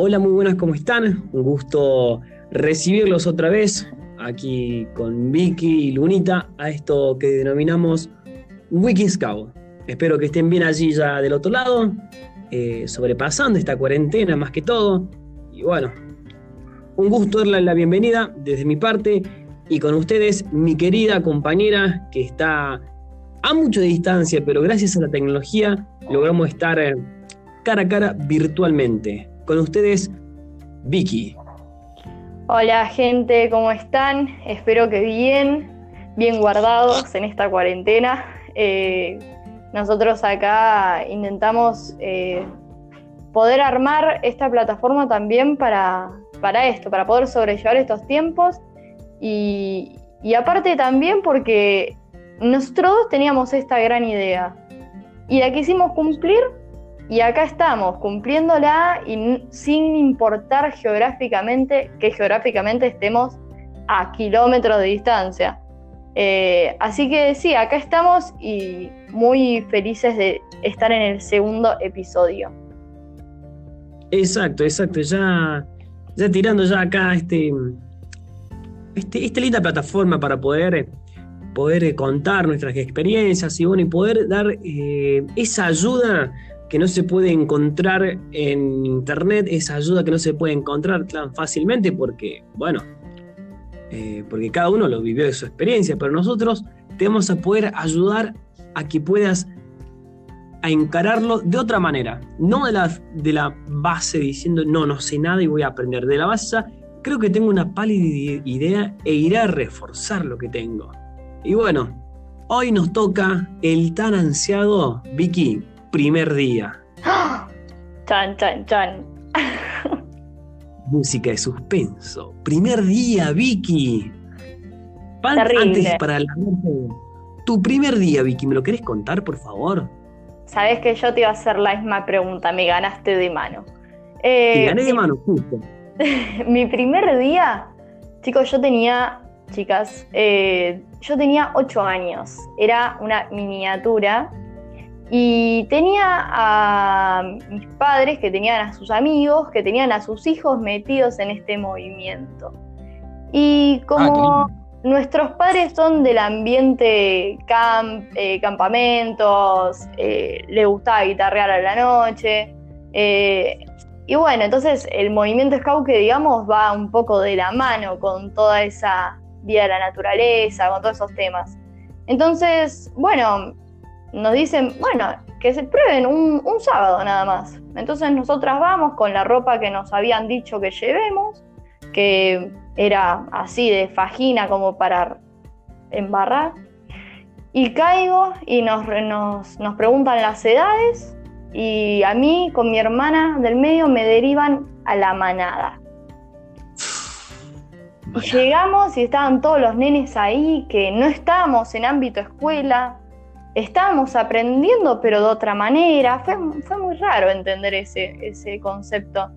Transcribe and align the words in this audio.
Hola, 0.00 0.20
muy 0.20 0.30
buenas, 0.30 0.54
¿cómo 0.54 0.74
están? 0.74 1.28
Un 1.32 1.42
gusto 1.42 2.20
recibirlos 2.52 3.26
otra 3.26 3.48
vez 3.48 3.90
aquí 4.20 4.86
con 4.94 5.32
Vicky 5.32 5.88
y 5.88 5.90
Lunita 5.90 6.48
a 6.56 6.70
esto 6.70 7.18
que 7.18 7.26
denominamos 7.26 8.08
Wiki 8.70 9.08
Scout. 9.08 9.50
Espero 9.88 10.16
que 10.16 10.26
estén 10.26 10.48
bien 10.50 10.62
allí 10.62 10.92
ya 10.92 11.20
del 11.20 11.32
otro 11.32 11.50
lado, 11.50 11.92
eh, 12.52 12.86
sobrepasando 12.86 13.58
esta 13.58 13.76
cuarentena 13.76 14.36
más 14.36 14.52
que 14.52 14.62
todo. 14.62 15.10
Y 15.52 15.64
bueno, 15.64 15.90
un 16.94 17.08
gusto 17.08 17.38
darle 17.38 17.60
la 17.62 17.74
bienvenida 17.74 18.32
desde 18.44 18.64
mi 18.64 18.76
parte 18.76 19.20
y 19.68 19.80
con 19.80 19.94
ustedes 19.94 20.44
mi 20.52 20.76
querida 20.76 21.20
compañera 21.24 22.08
que 22.12 22.20
está 22.20 22.80
a 23.42 23.52
mucha 23.52 23.80
distancia, 23.80 24.44
pero 24.46 24.62
gracias 24.62 24.96
a 24.96 25.00
la 25.00 25.08
tecnología 25.08 25.88
logramos 26.08 26.50
estar 26.50 26.78
eh, 26.78 26.94
cara 27.64 27.82
a 27.82 27.88
cara 27.88 28.12
virtualmente. 28.12 29.28
Con 29.48 29.60
ustedes, 29.60 30.10
Vicky. 30.82 31.34
Hola 32.48 32.84
gente, 32.84 33.48
¿cómo 33.48 33.70
están? 33.70 34.28
Espero 34.44 34.90
que 34.90 35.00
bien, 35.00 35.70
bien 36.18 36.38
guardados 36.38 37.14
en 37.14 37.24
esta 37.24 37.48
cuarentena. 37.48 38.26
Eh, 38.54 39.18
nosotros 39.72 40.22
acá 40.22 41.02
intentamos 41.08 41.96
eh, 41.98 42.44
poder 43.32 43.62
armar 43.62 44.20
esta 44.22 44.50
plataforma 44.50 45.08
también 45.08 45.56
para, 45.56 46.10
para 46.42 46.68
esto, 46.68 46.90
para 46.90 47.06
poder 47.06 47.26
sobrellevar 47.26 47.76
estos 47.76 48.06
tiempos 48.06 48.60
y, 49.18 49.96
y 50.22 50.34
aparte 50.34 50.76
también 50.76 51.22
porque 51.22 51.96
nosotros 52.38 52.90
dos 52.90 53.08
teníamos 53.08 53.54
esta 53.54 53.78
gran 53.78 54.04
idea 54.04 54.54
y 55.26 55.40
la 55.40 55.50
quisimos 55.54 55.92
cumplir 55.94 56.38
y 57.10 57.20
acá 57.20 57.44
estamos, 57.44 57.96
cumpliéndola 57.98 59.00
y 59.06 59.42
sin 59.50 59.96
importar 59.96 60.72
geográficamente 60.72 61.90
que 61.98 62.10
geográficamente 62.10 62.88
estemos 62.88 63.38
a 63.88 64.12
kilómetros 64.12 64.78
de 64.78 64.84
distancia. 64.84 65.58
Eh, 66.14 66.76
así 66.80 67.08
que 67.08 67.34
sí, 67.34 67.54
acá 67.54 67.76
estamos 67.76 68.34
y 68.40 68.90
muy 69.10 69.64
felices 69.70 70.16
de 70.18 70.40
estar 70.62 70.92
en 70.92 71.02
el 71.02 71.20
segundo 71.20 71.70
episodio. 71.80 72.50
Exacto, 74.10 74.64
exacto. 74.64 75.00
Ya, 75.00 75.66
ya 76.16 76.30
tirando 76.30 76.64
ya 76.64 76.80
acá 76.82 77.14
este, 77.14 77.50
este, 78.94 79.24
esta 79.24 79.40
linda 79.40 79.62
plataforma 79.62 80.20
para 80.20 80.38
poder, 80.38 80.88
poder 81.54 81.94
contar 81.94 82.46
nuestras 82.46 82.76
experiencias 82.76 83.58
y 83.60 83.64
bueno, 83.64 83.82
y 83.82 83.86
poder 83.86 84.28
dar 84.28 84.46
eh, 84.62 85.24
esa 85.36 85.66
ayuda 85.66 86.32
que 86.68 86.78
no 86.78 86.86
se 86.86 87.02
puede 87.02 87.30
encontrar 87.30 88.18
en 88.32 88.86
internet, 88.86 89.46
esa 89.50 89.76
ayuda 89.76 90.04
que 90.04 90.10
no 90.10 90.18
se 90.18 90.34
puede 90.34 90.52
encontrar 90.52 91.06
tan 91.06 91.34
fácilmente 91.34 91.92
porque, 91.92 92.44
bueno, 92.54 92.82
eh, 93.90 94.24
porque 94.28 94.50
cada 94.50 94.70
uno 94.70 94.86
lo 94.86 95.00
vivió 95.00 95.24
de 95.24 95.32
su 95.32 95.46
experiencia, 95.46 95.96
pero 95.96 96.12
nosotros 96.12 96.64
te 96.98 97.06
vamos 97.06 97.30
a 97.30 97.36
poder 97.36 97.72
ayudar 97.74 98.34
a 98.74 98.86
que 98.86 99.00
puedas 99.00 99.48
a 100.62 100.70
encararlo 100.70 101.38
de 101.38 101.56
otra 101.56 101.78
manera, 101.78 102.20
no 102.38 102.66
de 102.66 102.72
la, 102.72 103.00
de 103.14 103.32
la 103.32 103.56
base 103.68 104.18
diciendo 104.18 104.64
no, 104.66 104.86
no 104.86 105.00
sé 105.00 105.18
nada 105.18 105.42
y 105.42 105.46
voy 105.46 105.62
a 105.62 105.68
aprender, 105.68 106.04
de 106.04 106.18
la 106.18 106.26
base 106.26 106.58
creo 107.02 107.18
que 107.18 107.30
tengo 107.30 107.48
una 107.48 107.74
pálida 107.74 108.42
idea 108.44 108.96
e 109.04 109.14
iré 109.14 109.38
a 109.38 109.46
reforzar 109.46 110.24
lo 110.24 110.36
que 110.36 110.48
tengo. 110.48 110.90
Y 111.44 111.54
bueno, 111.54 111.96
hoy 112.48 112.72
nos 112.72 112.92
toca 112.92 113.48
el 113.62 113.94
tan 113.94 114.14
ansiado 114.14 115.02
Vicky, 115.14 115.62
primer 115.90 116.34
día. 116.34 116.80
Chan, 118.06 118.36
chan, 118.36 118.66
chan. 118.66 119.04
Música 120.86 121.30
de 121.30 121.36
suspenso. 121.36 122.34
Primer 122.44 122.82
día, 122.82 123.32
Vicky. 123.32 124.10
Antes 125.22 125.96
para 125.98 126.20
la 126.20 126.26
Tu 127.44 127.60
primer 127.60 127.98
día, 127.98 128.22
Vicky, 128.22 128.46
¿me 128.46 128.54
lo 128.54 128.62
querés 128.62 128.80
contar, 128.80 129.22
por 129.24 129.36
favor? 129.36 129.88
Sabes 130.46 130.80
que 130.80 130.94
yo 130.94 131.12
te 131.12 131.20
iba 131.20 131.28
a 131.28 131.32
hacer 131.32 131.58
la 131.58 131.74
misma 131.76 132.06
pregunta, 132.06 132.52
me 132.52 132.64
ganaste 132.66 133.16
de 133.16 133.28
mano. 133.28 133.64
te 134.22 134.64
gané 134.64 134.84
de 134.84 134.90
eh, 134.90 134.94
mano, 134.94 135.16
justo. 135.26 135.60
mi 136.46 136.66
primer 136.66 137.18
día, 137.18 137.66
chicos, 138.22 138.50
yo 138.50 138.60
tenía, 138.60 139.20
chicas, 139.50 140.06
eh, 140.12 140.80
yo 141.00 141.18
tenía 141.18 141.50
ocho 141.54 141.82
años. 141.82 142.38
Era 142.58 142.96
una 143.00 143.28
miniatura 143.30 144.30
y 145.10 145.64
tenía 145.70 146.04
a 146.04 147.22
mis 147.48 147.66
padres 147.78 148.18
que 148.18 148.30
tenían 148.30 148.68
a 148.68 148.72
sus 148.72 148.90
amigos, 148.90 149.50
que 149.50 149.62
tenían 149.62 149.90
a 149.90 150.02
sus 150.02 150.26
hijos 150.26 150.58
metidos 150.58 151.18
en 151.18 151.30
este 151.30 151.56
movimiento. 151.56 152.52
Y 153.32 153.80
como 153.86 154.42
ah, 154.42 154.46
nuestros 154.82 155.32
padres 155.32 155.72
son 155.74 156.02
del 156.02 156.18
ambiente 156.18 157.38
camp, 157.46 158.04
eh, 158.16 158.40
campamentos, 158.40 159.88
eh, 159.96 160.44
le 160.48 160.66
gustaba 160.66 161.04
guitarrear 161.04 161.50
a 161.50 161.60
la 161.60 161.76
noche. 161.76 162.54
Eh, 162.92 163.64
y 164.06 164.14
bueno, 164.14 164.44
entonces 164.44 164.86
el 164.92 165.10
movimiento 165.10 165.58
scout 165.58 165.86
que 165.86 165.98
digamos 165.98 166.48
va 166.48 166.72
un 166.72 166.90
poco 166.90 167.20
de 167.20 167.36
la 167.36 167.50
mano 167.52 167.98
con 167.98 168.32
toda 168.34 168.62
esa 168.62 169.18
vida 169.42 169.62
de 169.62 169.68
la 169.68 169.78
naturaleza, 169.80 170.70
con 170.70 170.82
todos 170.82 170.96
esos 170.96 171.14
temas. 171.14 171.56
Entonces, 172.06 172.90
bueno, 172.96 173.54
nos 174.12 174.32
dicen, 174.32 174.74
bueno, 174.80 175.14
que 175.40 175.54
se 175.54 175.64
prueben 175.64 176.06
un, 176.06 176.42
sábado 176.60 177.04
nada 177.04 177.24
más. 177.24 177.60
Entonces 177.76 178.10
nosotras 178.10 178.58
vamos 178.58 178.94
con 178.94 179.12
la 179.12 179.24
ropa 179.24 179.60
que 179.60 179.70
nos 179.70 179.92
habían 179.92 180.26
dicho 180.26 180.60
que 180.60 180.70
llevemos, 180.70 181.44
que 181.92 182.50
era 182.76 183.26
así 183.32 183.70
de 183.70 183.88
fajina 183.88 184.48
como 184.48 184.76
para 184.76 185.18
embarrar. 185.90 186.52
Y 187.52 187.72
caigo 187.72 188.34
y 188.46 188.62
nos, 188.62 188.86
nos, 188.86 189.58
nos 189.58 189.76
preguntan 189.76 190.20
las 190.20 190.44
edades 190.44 191.16
y 191.52 192.02
a 192.02 192.14
mí 192.14 192.50
con 192.52 192.70
mi 192.70 192.78
hermana 192.78 193.38
del 193.40 193.56
medio 193.56 193.88
me 193.88 194.04
derivan 194.04 194.66
a 194.84 194.96
la 194.96 195.14
manada. 195.14 195.80
Llegamos 198.32 198.96
y 198.96 199.02
estaban 199.02 199.40
todos 199.40 199.60
los 199.60 199.74
nenes 199.76 200.16
ahí, 200.16 200.66
que 200.68 200.90
no 200.90 201.06
estábamos 201.06 201.74
en 201.74 201.84
ámbito 201.84 202.20
escuela, 202.20 202.96
estábamos 203.54 204.14
aprendiendo, 204.16 205.00
pero 205.00 205.20
de 205.20 205.26
otra 205.26 205.54
manera. 205.54 206.20
Fue, 206.20 206.36
fue 206.62 206.78
muy 206.78 206.96
raro 206.96 207.30
entender 207.30 207.74
ese, 207.74 208.16
ese 208.22 208.60
concepto, 208.60 209.30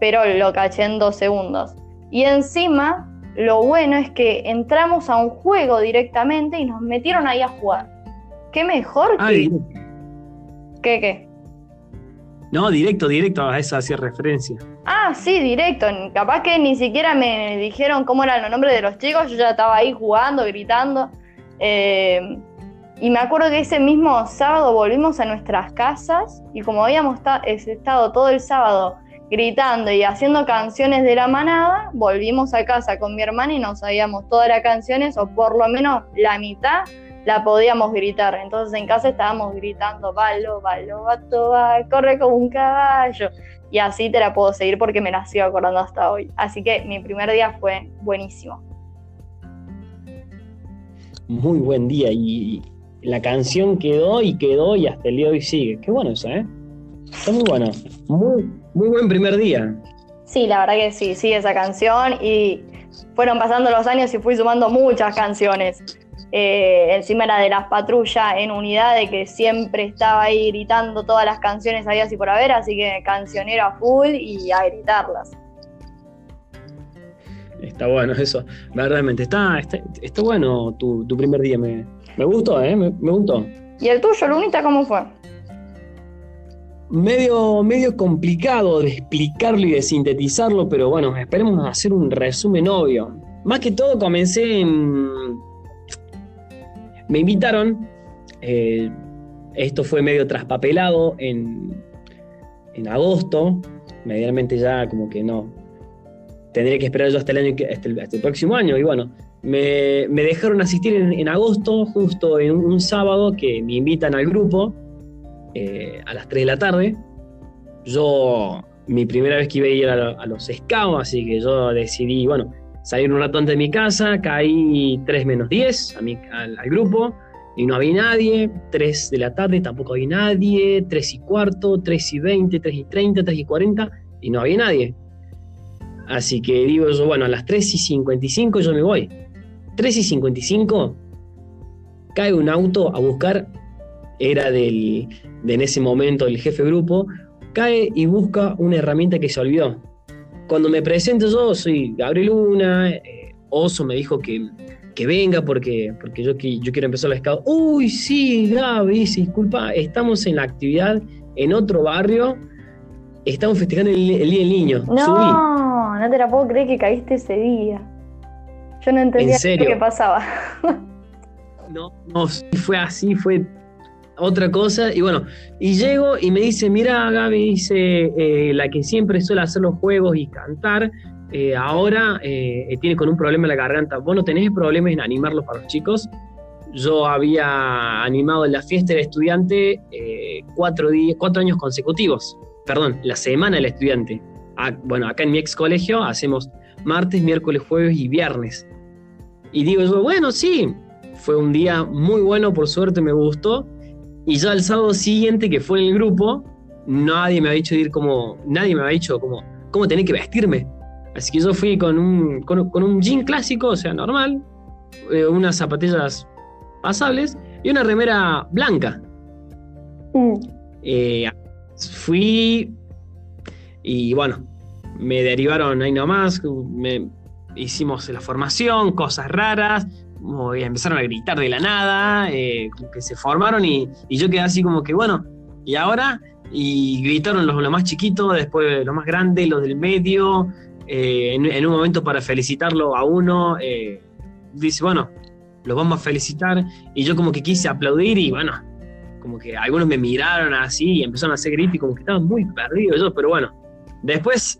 pero 0.00 0.24
lo 0.24 0.52
caché 0.52 0.84
en 0.84 0.98
dos 0.98 1.16
segundos. 1.16 1.74
Y 2.10 2.22
encima, 2.22 3.08
lo 3.36 3.62
bueno 3.62 3.96
es 3.96 4.10
que 4.10 4.42
entramos 4.46 5.08
a 5.10 5.16
un 5.16 5.30
juego 5.30 5.80
directamente 5.80 6.58
y 6.58 6.64
nos 6.64 6.80
metieron 6.80 7.26
ahí 7.26 7.40
a 7.40 7.48
jugar. 7.48 7.88
¿Qué 8.52 8.64
mejor 8.64 9.16
que... 9.18 9.50
¿Qué, 10.82 11.00
qué? 11.00 11.28
No, 12.50 12.70
directo, 12.70 13.08
directo, 13.08 13.46
a 13.46 13.58
eso 13.58 13.76
hacía 13.76 13.96
referencia. 13.96 14.56
Ah, 14.86 15.12
sí, 15.14 15.38
directo. 15.40 15.86
Capaz 16.14 16.42
que 16.42 16.58
ni 16.58 16.76
siquiera 16.76 17.14
me 17.14 17.58
dijeron 17.58 18.04
cómo 18.04 18.24
eran 18.24 18.40
los 18.40 18.50
nombres 18.50 18.72
de 18.74 18.80
los 18.80 18.96
chicos, 18.96 19.30
yo 19.30 19.36
ya 19.36 19.50
estaba 19.50 19.76
ahí 19.76 19.92
jugando, 19.92 20.44
gritando. 20.46 21.10
Eh, 21.58 22.38
y 23.00 23.10
me 23.10 23.20
acuerdo 23.20 23.50
que 23.50 23.60
ese 23.60 23.78
mismo 23.78 24.26
sábado 24.26 24.72
volvimos 24.72 25.20
a 25.20 25.24
nuestras 25.24 25.72
casas 25.72 26.42
y 26.52 26.62
como 26.62 26.84
habíamos 26.84 27.20
estado 27.44 28.10
todo 28.10 28.28
el 28.28 28.40
sábado 28.40 28.96
gritando 29.30 29.92
y 29.92 30.02
haciendo 30.02 30.44
canciones 30.46 31.04
de 31.04 31.14
la 31.14 31.28
manada, 31.28 31.90
volvimos 31.92 32.54
a 32.54 32.64
casa 32.64 32.98
con 32.98 33.14
mi 33.14 33.22
hermana 33.22 33.52
y 33.52 33.60
nos 33.60 33.80
sabíamos 33.80 34.28
todas 34.28 34.48
las 34.48 34.62
canciones 34.62 35.16
o 35.16 35.28
por 35.28 35.56
lo 35.56 35.68
menos 35.68 36.02
la 36.16 36.38
mitad 36.38 36.84
la 37.24 37.44
podíamos 37.44 37.92
gritar. 37.92 38.34
Entonces 38.34 38.76
en 38.76 38.88
casa 38.88 39.10
estábamos 39.10 39.54
gritando, 39.54 40.12
balo, 40.12 40.60
balo, 40.60 41.04
bato, 41.04 41.50
va, 41.50 41.76
corre 41.88 42.18
como 42.18 42.34
un 42.34 42.48
caballo. 42.48 43.30
Y 43.70 43.78
así 43.78 44.10
te 44.10 44.18
la 44.18 44.32
puedo 44.32 44.52
seguir 44.52 44.78
porque 44.78 45.00
me 45.00 45.12
la 45.12 45.24
sigo 45.26 45.44
acordando 45.44 45.78
hasta 45.78 46.10
hoy. 46.10 46.32
Así 46.36 46.64
que 46.64 46.82
mi 46.84 46.98
primer 47.00 47.30
día 47.30 47.56
fue 47.60 47.88
buenísimo. 48.00 48.62
Muy 51.28 51.58
buen 51.58 51.86
día 51.86 52.08
y 52.10 52.62
la 53.02 53.20
canción 53.22 53.78
quedó 53.78 54.22
y 54.22 54.36
quedó 54.36 54.76
y 54.76 54.86
hasta 54.86 55.08
el 55.08 55.16
día 55.16 55.26
de 55.26 55.32
hoy 55.32 55.42
sigue. 55.42 55.78
Qué 55.80 55.90
bueno 55.90 56.10
eso, 56.10 56.28
¿eh? 56.28 56.46
Está 57.10 57.32
muy 57.32 57.44
bueno. 57.48 57.70
Muy, 58.08 58.50
muy 58.74 58.88
buen 58.88 59.08
primer 59.08 59.36
día. 59.36 59.74
Sí, 60.24 60.46
la 60.46 60.60
verdad 60.60 60.74
que 60.74 60.92
sí, 60.92 61.14
sí, 61.14 61.32
esa 61.32 61.54
canción 61.54 62.14
y 62.20 62.62
fueron 63.14 63.38
pasando 63.38 63.70
los 63.70 63.86
años 63.86 64.12
y 64.12 64.18
fui 64.18 64.36
sumando 64.36 64.68
muchas 64.68 65.14
canciones. 65.14 65.82
Eh, 66.32 66.94
encima 66.94 67.24
era 67.24 67.38
de 67.38 67.48
las 67.48 67.68
patrullas 67.68 68.34
en 68.36 68.50
unidad 68.50 68.96
de 68.96 69.08
que 69.08 69.26
siempre 69.26 69.84
estaba 69.84 70.24
ahí 70.24 70.50
gritando 70.50 71.02
todas 71.04 71.24
las 71.24 71.38
canciones 71.38 71.86
había 71.86 72.04
así 72.04 72.18
por 72.18 72.28
haber, 72.28 72.52
así 72.52 72.76
que 72.76 73.02
cancionero 73.04 73.64
a 73.64 73.72
full 73.78 74.08
y 74.08 74.52
a 74.52 74.64
gritarlas. 74.64 75.30
Está 77.62 77.86
bueno 77.86 78.12
eso, 78.14 78.44
verdaderamente. 78.74 79.24
Está, 79.24 79.60
está, 79.60 80.22
bueno 80.22 80.72
tu, 80.78 81.04
tu 81.06 81.16
primer 81.16 81.40
día, 81.40 81.58
me, 81.58 81.84
me 82.16 82.24
gustó, 82.24 82.62
¿eh? 82.62 82.76
Me, 82.76 82.90
gustó. 82.90 83.44
¿Y 83.80 83.88
el 83.88 84.00
tuyo, 84.00 84.28
Lunita, 84.28 84.62
cómo 84.62 84.84
fue? 84.84 85.02
medio, 86.90 87.62
medio 87.62 87.96
complicado 87.96 88.80
de 88.80 88.88
explicarlo 88.88 89.66
y 89.66 89.72
de 89.72 89.82
sintetizarlo, 89.82 90.68
pero 90.68 90.88
bueno, 90.90 91.16
esperemos 91.16 91.66
hacer 91.68 91.92
un 91.92 92.10
resumen 92.10 92.68
obvio. 92.68 93.14
Más 93.44 93.60
que 93.60 93.70
todo 93.70 93.98
comencé 93.98 94.60
en... 94.60 95.08
Me 97.08 97.20
invitaron, 97.20 97.88
eh, 98.42 98.90
esto 99.54 99.82
fue 99.82 100.02
medio 100.02 100.26
traspapelado 100.26 101.14
en, 101.18 101.82
en 102.74 102.88
agosto, 102.88 103.60
medianamente 104.04 104.58
ya 104.58 104.86
como 104.88 105.08
que 105.08 105.22
no, 105.22 105.46
tendría 106.58 106.76
que 106.80 106.86
esperar 106.86 107.08
yo 107.10 107.18
hasta 107.18 107.30
el, 107.30 107.38
año, 107.38 107.56
hasta 107.70 108.16
el, 108.16 108.20
próximo 108.20 108.56
año, 108.56 108.76
y 108.76 108.82
bueno, 108.82 109.12
me, 109.42 110.08
dejaron 110.08 110.60
asistir 110.60 110.96
en, 110.96 111.28
agosto, 111.28 111.86
justo 111.86 112.40
en 112.40 112.50
un, 112.56 112.80
sábado 112.80 113.32
que 113.36 113.62
me 113.62 113.74
invitan 113.74 114.16
al 114.16 114.26
grupo 114.26 114.74
eh, 115.54 116.00
a 116.04 116.14
las 116.14 116.28
3 116.28 116.42
de 116.42 116.46
la 116.46 116.56
tarde. 116.56 116.96
Yo, 117.84 118.60
mi 118.88 119.06
primera 119.06 119.36
vez 119.36 119.46
que 119.46 119.58
iba 119.58 119.68
a 119.68 119.70
ir 119.70 119.88
a, 119.88 120.26
los 120.26 120.46
scouts, 120.46 121.00
así 121.00 121.24
que 121.24 121.40
yo 121.40 121.68
decidí, 121.68 122.26
bueno, 122.26 122.52
salir 122.82 123.12
un 123.12 123.20
rato 123.20 123.38
antes 123.38 123.52
de 123.52 123.56
mi 123.56 123.70
casa, 123.70 124.20
caí 124.20 125.00
3 125.06 125.26
menos 125.26 125.48
10 125.48 125.96
al, 126.32 126.56
grupo 126.64 127.14
y 127.56 127.66
no 127.66 127.76
había 127.76 128.02
nadie. 128.02 128.50
3 128.72 129.10
de 129.12 129.18
la 129.18 129.32
tarde 129.32 129.60
tampoco 129.60 129.92
había 129.92 130.08
nadie. 130.08 130.84
3 130.88 131.14
y 131.14 131.18
cuarto, 131.20 131.80
3 131.80 132.14
y 132.14 132.18
20, 132.18 132.58
3 132.58 132.74
y 132.74 132.84
30, 132.84 133.22
3 133.22 133.38
y 133.38 133.44
40 133.44 133.90
y 134.22 134.30
no 134.30 134.40
había 134.40 134.56
nadie. 134.56 134.94
Así 136.08 136.40
que 136.40 136.64
digo 136.64 136.88
yo, 136.90 137.06
bueno, 137.06 137.26
a 137.26 137.28
las 137.28 137.44
3 137.44 137.74
y 137.74 137.78
55 137.78 138.60
yo 138.60 138.72
me 138.72 138.82
voy. 138.82 139.08
3 139.76 139.96
y 139.96 140.02
55 140.02 140.96
cae 142.14 142.32
un 142.32 142.48
auto 142.48 142.94
a 142.94 142.98
buscar, 142.98 143.46
era 144.18 144.50
del, 144.50 145.08
de 145.44 145.54
en 145.54 145.60
ese 145.60 145.80
momento 145.80 146.26
el 146.26 146.38
jefe 146.38 146.64
grupo, 146.64 147.06
cae 147.52 147.88
y 147.94 148.06
busca 148.06 148.54
una 148.58 148.76
herramienta 148.76 149.18
que 149.18 149.28
se 149.28 149.38
olvidó. 149.38 149.80
Cuando 150.48 150.68
me 150.68 150.82
presento 150.82 151.28
yo, 151.28 151.54
soy 151.54 151.94
Gabriel 151.96 152.28
Luna, 152.28 152.90
eh, 152.90 153.34
Oso 153.50 153.84
me 153.84 153.94
dijo 153.94 154.18
que, 154.18 154.48
que 154.94 155.06
venga 155.06 155.42
porque, 155.42 155.94
porque 156.00 156.24
yo, 156.24 156.32
yo 156.32 156.72
quiero 156.72 156.86
empezar 156.86 157.10
la 157.10 157.16
escala. 157.16 157.40
Uy, 157.44 157.88
sí, 157.88 158.50
Gaby, 158.50 159.04
disculpa, 159.04 159.72
estamos 159.72 160.26
en 160.26 160.36
la 160.36 160.42
actividad 160.42 161.02
en 161.36 161.52
otro 161.52 161.84
barrio, 161.84 162.36
estamos 163.24 163.58
festejando 163.58 163.90
el, 163.90 163.96
Día 163.96 164.18
del 164.18 164.48
Niño. 164.48 164.84
No, 164.86 165.67
no 165.98 166.10
te 166.10 166.18
la 166.18 166.28
puedo 166.28 166.46
creer 166.48 166.66
que 166.66 166.78
caíste 166.78 167.14
ese 167.14 167.34
día. 167.34 167.80
Yo 168.80 168.92
no 168.92 169.00
entendía 169.00 169.36
qué 169.40 169.76
pasaba. 169.78 170.22
no, 171.70 171.92
no, 172.14 172.26
fue 172.26 172.76
así, 172.76 173.14
fue 173.14 173.44
otra 174.18 174.50
cosa. 174.50 174.92
Y 174.92 175.00
bueno, 175.00 175.24
y 175.60 175.74
llego 175.74 176.18
y 176.18 176.30
me 176.30 176.40
dice, 176.40 176.70
mira 176.70 177.10
Gaby, 177.10 177.50
dice, 177.50 178.12
eh, 178.16 178.52
la 178.54 178.68
que 178.68 178.82
siempre 178.82 179.20
suele 179.20 179.42
hacer 179.42 179.62
los 179.62 179.74
juegos 179.76 180.16
y 180.16 180.26
cantar, 180.26 180.90
eh, 181.32 181.54
ahora 181.56 182.18
eh, 182.22 182.74
tiene 182.80 182.96
con 182.96 183.08
un 183.08 183.16
problema 183.16 183.46
en 183.46 183.48
la 183.50 183.56
garganta. 183.56 183.98
¿Vos 183.98 184.14
no 184.16 184.24
tenés 184.24 184.50
problemas 184.50 184.92
en 184.92 185.00
animarlos 185.00 185.44
para 185.44 185.60
los 185.60 185.68
chicos? 185.68 186.08
Yo 186.74 187.06
había 187.06 188.02
animado 188.02 188.44
en 188.44 188.52
la 188.52 188.62
fiesta 188.62 188.92
del 188.92 189.02
estudiante 189.02 189.80
cuatro, 190.54 190.90
días, 190.90 191.16
cuatro 191.18 191.40
años 191.40 191.56
consecutivos. 191.56 192.36
Perdón, 192.66 193.00
la 193.02 193.16
semana 193.16 193.56
del 193.56 193.66
estudiante. 193.66 194.20
Ah, 194.58 194.72
bueno, 194.84 195.06
acá 195.06 195.22
en 195.22 195.30
mi 195.30 195.38
ex 195.38 195.54
colegio 195.54 196.02
hacemos 196.02 196.50
martes, 196.84 197.22
miércoles, 197.22 197.62
jueves 197.68 197.96
y 197.96 198.08
viernes. 198.08 198.66
Y 199.52 199.62
digo 199.62 199.82
yo, 199.82 200.02
bueno, 200.02 200.32
sí, 200.32 200.74
fue 201.14 201.36
un 201.36 201.52
día 201.52 201.84
muy 201.84 202.20
bueno, 202.22 202.52
por 202.52 202.66
suerte 202.66 203.00
me 203.00 203.12
gustó. 203.12 203.64
Y 204.26 204.36
ya 204.36 204.52
el 204.52 204.62
sábado 204.62 204.92
siguiente 204.92 205.48
que 205.48 205.60
fue 205.60 205.80
en 205.80 205.86
el 205.86 205.94
grupo, 205.94 206.44
nadie 206.88 207.40
me 207.40 207.48
había 207.48 207.58
dicho 207.58 207.76
ir 207.76 207.92
como, 207.92 208.36
nadie 208.46 208.74
me 208.74 208.82
había 208.82 208.94
dicho 208.94 209.20
como, 209.20 209.44
cómo 209.70 209.86
tenía 209.86 210.04
que 210.04 210.12
vestirme. 210.12 210.66
Así 211.14 211.30
que 211.30 211.38
yo 211.38 211.54
fui 211.54 211.78
con 211.78 211.96
un, 211.96 212.42
con, 212.42 212.82
un 212.82 213.00
jean 213.00 213.22
clásico, 213.22 213.68
o 213.68 213.76
sea, 213.76 213.94
normal, 213.94 214.42
eh, 215.12 215.24
unas 215.24 215.56
zapatillas 215.56 216.26
pasables 216.82 217.38
y 217.62 217.70
una 217.70 217.84
remera 217.84 218.46
blanca. 218.50 219.00
Mm. 220.14 220.34
Eh, 220.82 221.30
fui 221.76 222.74
y 223.88 224.12
bueno, 224.12 224.46
me 224.98 225.22
derivaron 225.22 225.80
ahí 225.80 225.92
nomás, 225.92 226.42
me, 226.44 227.08
hicimos 227.56 228.06
la 228.10 228.20
formación, 228.20 228.92
cosas 228.92 229.28
raras, 229.28 229.86
empezaron 230.56 230.98
a 230.98 231.02
gritar 231.02 231.38
de 231.38 231.48
la 231.48 231.58
nada, 231.58 232.30
eh, 232.30 232.68
que 232.92 233.00
se 233.00 233.16
formaron 233.16 233.64
y, 233.64 233.88
yo 234.10 234.28
quedé 234.28 234.40
así 234.40 234.62
como 234.62 234.82
que, 234.82 234.92
bueno, 234.92 235.24
¿y 235.64 235.74
ahora? 235.74 236.20
Y 236.52 237.02
gritaron 237.02 237.46
los, 237.46 237.70
más 237.70 237.84
chiquitos, 237.84 238.34
después 238.34 238.84
los 238.84 238.94
más 238.94 239.06
grandes, 239.06 239.48
los 239.48 239.62
del 239.62 239.76
medio, 239.76 240.52
eh, 240.86 241.34
en, 241.34 241.66
un 241.66 241.72
momento 241.72 242.04
para 242.04 242.20
felicitarlo 242.20 242.94
a 242.94 243.04
uno, 243.04 243.56
eh, 243.58 244.02
dice, 244.52 244.84
bueno, 244.84 245.08
los 245.64 245.74
vamos 245.74 245.98
a 245.98 246.02
felicitar, 246.02 246.62
y 246.94 247.04
yo 247.04 247.16
como 247.16 247.32
que 247.32 247.42
quise 247.42 247.68
aplaudir 247.68 248.18
y 248.18 248.30
bueno, 248.30 248.52
como 249.22 249.38
que 249.38 249.56
algunos 249.56 249.88
me 249.88 249.96
miraron 249.96 250.52
así 250.52 250.98
y 250.98 251.04
empezaron 251.04 251.32
a 251.32 251.34
hacer 251.36 251.52
gritos 251.52 251.76
y 251.76 251.78
como 251.78 251.94
que 251.94 252.02
estaban 252.02 252.26
muy 252.26 252.44
perdidos 252.44 253.00
yo, 253.00 253.14
pero 253.14 253.30
bueno, 253.30 253.57
después, 254.02 254.58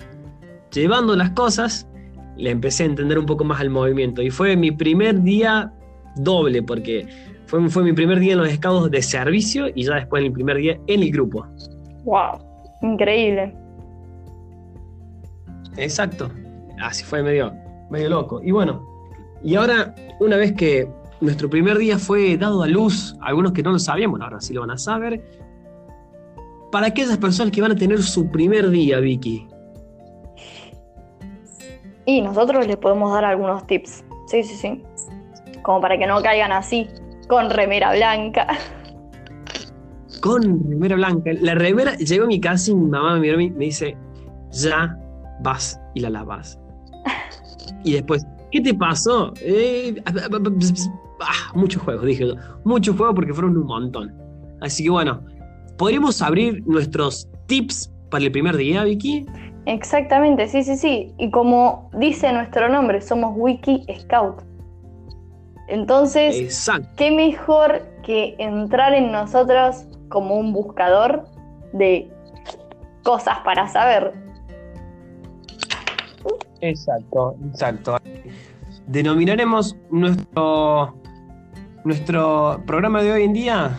llevando 0.73 1.17
las 1.17 1.31
cosas, 1.31 1.89
le 2.37 2.51
empecé 2.51 2.85
a 2.85 2.87
entender 2.87 3.19
un 3.19 3.27
poco 3.27 3.45
más 3.45 3.61
al 3.61 3.71
movimiento. 3.71 4.23
Y 4.23 4.31
fue 4.31 4.57
mi 4.57 4.71
primer 4.71 5.23
día 5.23 5.73
doble, 6.17 6.63
porque 6.63 7.07
fue, 7.47 7.69
fue 7.69 7.83
mi 7.83 7.93
primer 7.93 8.21
día 8.21 8.33
en 8.33 8.39
los 8.39 8.49
escados 8.49 8.91
de 8.91 9.03
servicio 9.03 9.67
y 9.75 9.85
ya 9.85 9.97
después 9.97 10.23
mi 10.23 10.31
primer 10.31 10.57
día 10.59 10.79
en 10.87 11.03
el 11.03 11.11
grupo. 11.11 11.47
¡Wow! 12.05 12.39
Increíble. 12.83 13.55
Exacto. 15.77 16.31
Así 16.81 17.05
fue 17.05 17.23
medio, 17.23 17.53
medio 17.91 18.09
loco. 18.09 18.41
Y 18.43 18.51
bueno, 18.53 18.85
y 19.43 19.55
ahora, 19.55 19.95
una 20.21 20.37
vez 20.37 20.53
que 20.53 20.89
nuestro 21.21 21.49
primer 21.49 21.79
día 21.79 21.99
fue 21.99 22.37
dado 22.37 22.63
a 22.63 22.69
luz, 22.69 23.17
algunos 23.21 23.53
que 23.53 23.63
no 23.63 23.73
lo 23.73 23.79
sabíamos, 23.79 24.21
ahora 24.21 24.41
sí 24.41 24.53
lo 24.55 24.61
van 24.61 24.71
a 24.71 24.79
saber, 24.79 25.23
para 26.71 26.89
aquellas 26.89 27.19
personas 27.19 27.53
que 27.53 27.61
van 27.61 27.73
a 27.73 27.77
tener 27.77 28.03
su 28.03 28.31
primer 28.31 28.71
día, 28.71 29.01
Vicky, 29.01 29.49
y 32.09 32.23
nosotros 32.23 32.67
les 32.67 32.79
podemos 32.79 33.13
dar 33.13 33.27
algunos 33.27 33.67
tips. 33.67 34.03
Sí, 34.29 34.43
sí, 34.43 34.55
sí. 34.55 34.83
Como 35.63 35.83
para 35.83 35.99
que 35.99 36.07
no 36.07 36.23
caigan 36.23 36.53
así, 36.53 36.89
con 37.29 37.51
remera 37.51 37.95
blanca. 37.95 38.47
Con 40.23 40.43
remera 40.69 40.97
blanca. 40.97 41.31
La 41.39 41.55
remera, 41.55 41.95
llegó 41.97 42.25
a 42.25 42.27
mi 42.27 42.41
casa 42.41 42.71
y 42.71 42.75
mi 42.75 42.89
mamá 42.89 43.15
me 43.15 43.21
miró 43.21 43.41
y 43.41 43.51
me 43.51 43.67
dice, 43.67 43.95
ya 44.51 44.99
vas 45.43 45.79
y 45.95 46.01
la 46.01 46.09
lavas. 46.09 46.59
y 47.85 47.93
después, 47.93 48.27
¿qué 48.51 48.63
te 48.63 48.73
pasó? 48.73 49.35
Eh, 49.43 50.03
ah, 50.07 51.53
muchos 51.55 51.83
juegos, 51.83 52.07
dije 52.07 52.27
yo. 52.27 52.35
Muchos 52.65 52.97
juegos 52.97 53.15
porque 53.15 53.35
fueron 53.35 53.55
un 53.59 53.67
montón. 53.67 54.17
Así 54.63 54.83
que 54.83 54.91
bueno, 54.91 55.23
¿podríamos 55.79 56.21
abrir 56.21 56.63
nuestros 56.67 57.29
tips 57.47 57.91
para 58.11 58.25
el 58.25 58.33
primer 58.33 58.57
día, 58.57 58.85
Vicky? 58.85 59.27
Exactamente, 59.65 60.49
sí, 60.49 60.63
sí, 60.63 60.77
sí. 60.77 61.15
Y 61.19 61.31
como 61.31 61.91
dice 61.95 62.33
nuestro 62.33 62.69
nombre, 62.69 63.01
somos 63.01 63.35
Wiki 63.37 63.87
Scout. 64.01 64.43
Entonces, 65.69 66.69
¿qué 66.97 67.11
mejor 67.11 67.83
que 68.03 68.35
entrar 68.39 68.95
en 68.95 69.13
nosotros 69.13 69.85
como 70.09 70.37
un 70.37 70.53
buscador 70.53 71.27
de 71.73 72.11
cosas 73.03 73.39
para 73.45 73.69
saber? 73.69 74.15
Exacto, 76.63 77.37
exacto. 77.51 77.99
Denominaremos 78.87 79.77
nuestro, 79.91 80.95
nuestro 81.85 82.63
programa 82.67 83.03
de 83.03 83.13
hoy 83.13 83.23
en 83.25 83.33
día 83.35 83.79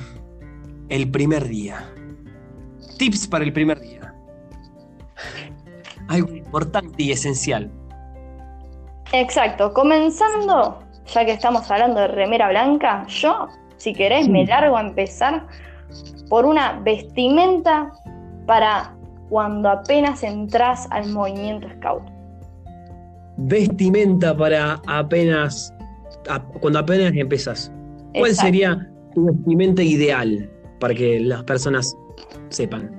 el 0.90 1.10
primer 1.10 1.48
día. 1.48 1.90
Tips 2.98 3.28
para 3.28 3.46
el 3.46 3.54
primer 3.54 3.80
día 3.80 4.00
algo 6.10 6.36
importante 6.36 7.04
y 7.04 7.12
esencial. 7.12 7.72
Exacto, 9.14 9.74
comenzando, 9.74 10.80
ya 11.08 11.26
que 11.26 11.32
estamos 11.32 11.70
hablando 11.72 12.02
de 12.02 12.08
remera 12.10 12.50
blanca, 12.50 13.06
yo, 13.08 13.48
si 13.78 13.94
querés, 13.94 14.28
me 14.28 14.46
largo 14.46 14.76
a 14.76 14.82
empezar 14.82 15.48
por 16.30 16.46
una 16.46 16.80
vestimenta 16.82 17.92
para 18.46 18.94
cuando 19.30 19.70
apenas 19.70 20.22
entras 20.24 20.88
al 20.92 21.10
movimiento 21.10 21.68
scout. 21.78 22.04
Vestimenta 23.38 24.36
para 24.36 24.82
apenas, 24.88 25.74
cuando 26.60 26.80
apenas 26.80 27.14
empezás. 27.16 27.72
¿Cuál 28.14 28.34
sería 28.36 28.90
tu 29.14 29.26
vestimenta 29.26 29.82
ideal 29.82 30.50
para 30.80 30.94
que 30.94 31.20
las 31.20 31.44
personas 31.44 31.96
sepan? 32.50 32.92